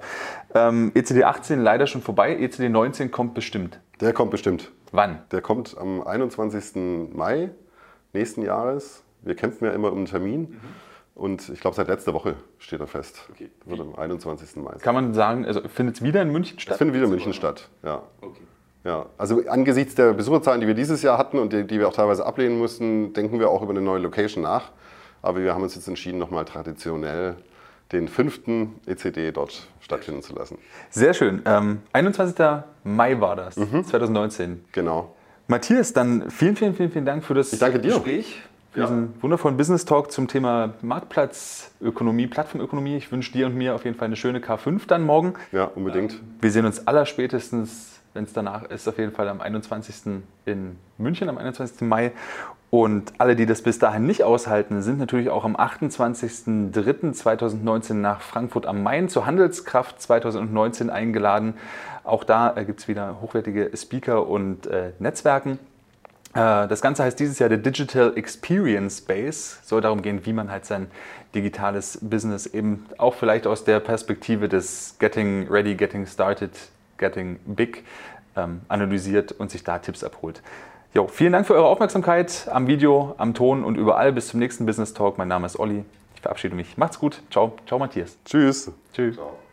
Ähm, 0.53 0.91
ECD 0.95 1.23
18 1.23 1.59
leider 1.61 1.87
schon 1.87 2.01
vorbei, 2.01 2.35
ECD 2.35 2.69
19 2.69 3.11
kommt 3.11 3.33
bestimmt. 3.33 3.79
Der 4.01 4.13
kommt 4.13 4.31
bestimmt. 4.31 4.71
Wann? 4.91 5.21
Der 5.31 5.41
kommt 5.41 5.77
am 5.77 6.01
21. 6.01 7.11
Mai 7.13 7.51
nächsten 8.13 8.41
Jahres. 8.41 9.03
Wir 9.21 9.35
kämpfen 9.35 9.65
ja 9.65 9.71
immer 9.71 9.91
um 9.91 9.99
einen 9.99 10.05
Termin. 10.05 10.41
Mhm. 10.41 10.59
Und 11.19 11.49
ich 11.49 11.59
glaube, 11.59 11.75
seit 11.75 11.89
letzter 11.89 12.13
Woche 12.13 12.35
steht 12.59 12.79
er 12.79 12.87
fest. 12.87 13.27
Okay. 13.29 13.49
Wird 13.65 13.81
am 13.81 13.93
21. 13.93 14.55
Mai. 14.55 14.75
Kann 14.79 14.95
man 14.95 15.13
sagen, 15.13 15.45
also 15.45 15.61
findet 15.67 15.97
es 15.97 16.01
wieder 16.01 16.21
in 16.21 16.31
München 16.31 16.57
statt? 16.59 16.75
Es 16.75 16.77
findet 16.77 16.95
wieder 16.95 17.05
in 17.05 17.11
München 17.11 17.33
statt, 17.33 17.67
ja. 17.83 18.01
Okay. 18.21 18.39
Ja, 18.83 19.07
also 19.17 19.43
angesichts 19.47 19.95
der 19.95 20.13
Besucherzahlen, 20.13 20.61
die 20.61 20.67
wir 20.67 20.73
dieses 20.73 21.01
Jahr 21.01 21.17
hatten 21.17 21.37
und 21.37 21.51
die, 21.51 21.67
die, 21.67 21.79
wir 21.79 21.87
auch 21.87 21.93
teilweise 21.93 22.25
ablehnen 22.25 22.57
mussten, 22.57 23.13
denken 23.13 23.39
wir 23.39 23.49
auch 23.49 23.61
über 23.61 23.71
eine 23.71 23.81
neue 23.81 23.99
Location 23.99 24.43
nach. 24.43 24.71
Aber 25.21 25.41
wir 25.41 25.53
haben 25.53 25.63
uns 25.63 25.75
jetzt 25.75 25.87
entschieden, 25.87 26.17
nochmal 26.17 26.45
traditionell 26.45 27.35
den 27.91 28.07
fünften 28.07 28.79
ECD 28.85 29.31
dort 29.31 29.67
stattfinden 29.81 30.21
zu 30.21 30.33
lassen. 30.33 30.57
Sehr 30.89 31.13
schön. 31.13 31.41
Ähm, 31.45 31.81
21. 31.91 32.35
Mai 32.83 33.19
war 33.19 33.35
das, 33.35 33.57
mhm. 33.57 33.83
2019. 33.83 34.63
Genau. 34.71 35.15
Matthias, 35.47 35.93
dann 35.93 36.29
vielen, 36.29 36.55
vielen, 36.55 36.75
vielen, 36.75 36.91
vielen 36.91 37.05
Dank 37.05 37.23
für 37.23 37.33
das 37.33 37.51
ich 37.51 37.59
danke 37.59 37.79
dir. 37.79 37.93
Gespräch, 37.93 38.43
für 38.71 38.81
ja. 38.81 38.85
diesen 38.85 39.21
wundervollen 39.21 39.57
Business 39.57 39.83
Talk 39.83 40.11
zum 40.11 40.27
Thema 40.27 40.75
Marktplatzökonomie, 40.81 42.27
Plattformökonomie. 42.27 42.97
Ich 42.97 43.11
wünsche 43.11 43.31
dir 43.31 43.47
und 43.47 43.55
mir 43.55 43.73
auf 43.73 43.83
jeden 43.83 43.97
Fall 43.97 44.05
eine 44.05 44.15
schöne 44.15 44.39
K5 44.39 44.81
dann 44.87 45.03
morgen. 45.03 45.33
Ja, 45.51 45.63
unbedingt. 45.63 46.13
Ähm, 46.13 46.19
wir 46.39 46.51
sehen 46.51 46.65
uns 46.65 46.85
allerspätestens 46.87 47.98
wenn 48.19 48.25
es 48.25 48.33
danach 48.33 48.63
ist, 48.63 48.85
auf 48.89 48.97
jeden 48.97 49.13
Fall 49.13 49.29
am 49.29 49.39
21. 49.39 50.21
in 50.43 50.75
München, 50.97 51.29
am 51.29 51.37
21. 51.37 51.87
Mai. 51.87 52.11
Und 52.69 53.13
alle, 53.17 53.37
die 53.37 53.45
das 53.45 53.61
bis 53.61 53.79
dahin 53.79 54.05
nicht 54.05 54.25
aushalten, 54.25 54.81
sind 54.81 54.99
natürlich 54.99 55.29
auch 55.29 55.45
am 55.45 55.55
28.03.2019 55.55 57.93
nach 57.93 58.19
Frankfurt 58.19 58.65
am 58.65 58.83
Main 58.83 59.07
zur 59.07 59.25
Handelskraft 59.25 60.01
2019 60.01 60.89
eingeladen. 60.89 61.53
Auch 62.03 62.25
da 62.25 62.57
äh, 62.57 62.65
gibt 62.65 62.81
es 62.81 62.89
wieder 62.89 63.21
hochwertige 63.21 63.71
Speaker 63.73 64.27
und 64.27 64.67
äh, 64.67 64.91
Netzwerken. 64.99 65.57
Äh, 66.33 66.67
das 66.67 66.81
Ganze 66.81 67.05
heißt 67.05 67.17
dieses 67.17 67.39
Jahr 67.39 67.47
der 67.47 67.59
Digital 67.59 68.17
Experience 68.17 68.97
Space. 68.97 69.61
Soll 69.63 69.79
darum 69.79 70.01
gehen, 70.01 70.25
wie 70.25 70.33
man 70.33 70.51
halt 70.51 70.65
sein 70.65 70.87
digitales 71.33 71.99
Business 72.01 72.47
eben 72.47 72.85
auch 72.97 73.13
vielleicht 73.13 73.47
aus 73.47 73.63
der 73.63 73.79
Perspektive 73.79 74.49
des 74.49 74.97
Getting 74.99 75.47
Ready, 75.49 75.75
Getting 75.75 76.05
Started 76.05 76.51
Getting 76.99 77.39
Big 77.45 77.83
ähm, 78.35 78.61
analysiert 78.67 79.31
und 79.31 79.49
sich 79.49 79.63
da 79.63 79.79
Tipps 79.79 80.03
abholt. 80.03 80.43
Jo, 80.93 81.07
vielen 81.07 81.33
Dank 81.33 81.45
für 81.45 81.53
eure 81.53 81.67
Aufmerksamkeit 81.67 82.47
am 82.51 82.67
Video, 82.67 83.13
am 83.17 83.33
Ton 83.33 83.63
und 83.63 83.75
überall. 83.75 84.11
Bis 84.11 84.27
zum 84.27 84.39
nächsten 84.39 84.65
Business 84.65 84.93
Talk. 84.93 85.17
Mein 85.17 85.27
Name 85.27 85.45
ist 85.45 85.59
Olli. 85.59 85.85
Ich 86.15 86.21
verabschiede 86.21 86.55
mich. 86.55 86.77
Macht's 86.77 86.99
gut. 86.99 87.21
Ciao. 87.31 87.53
Ciao, 87.67 87.79
Matthias. 87.79 88.17
Tschüss. 88.25 88.71
Tschüss. 88.93 89.15
Ciao. 89.15 89.48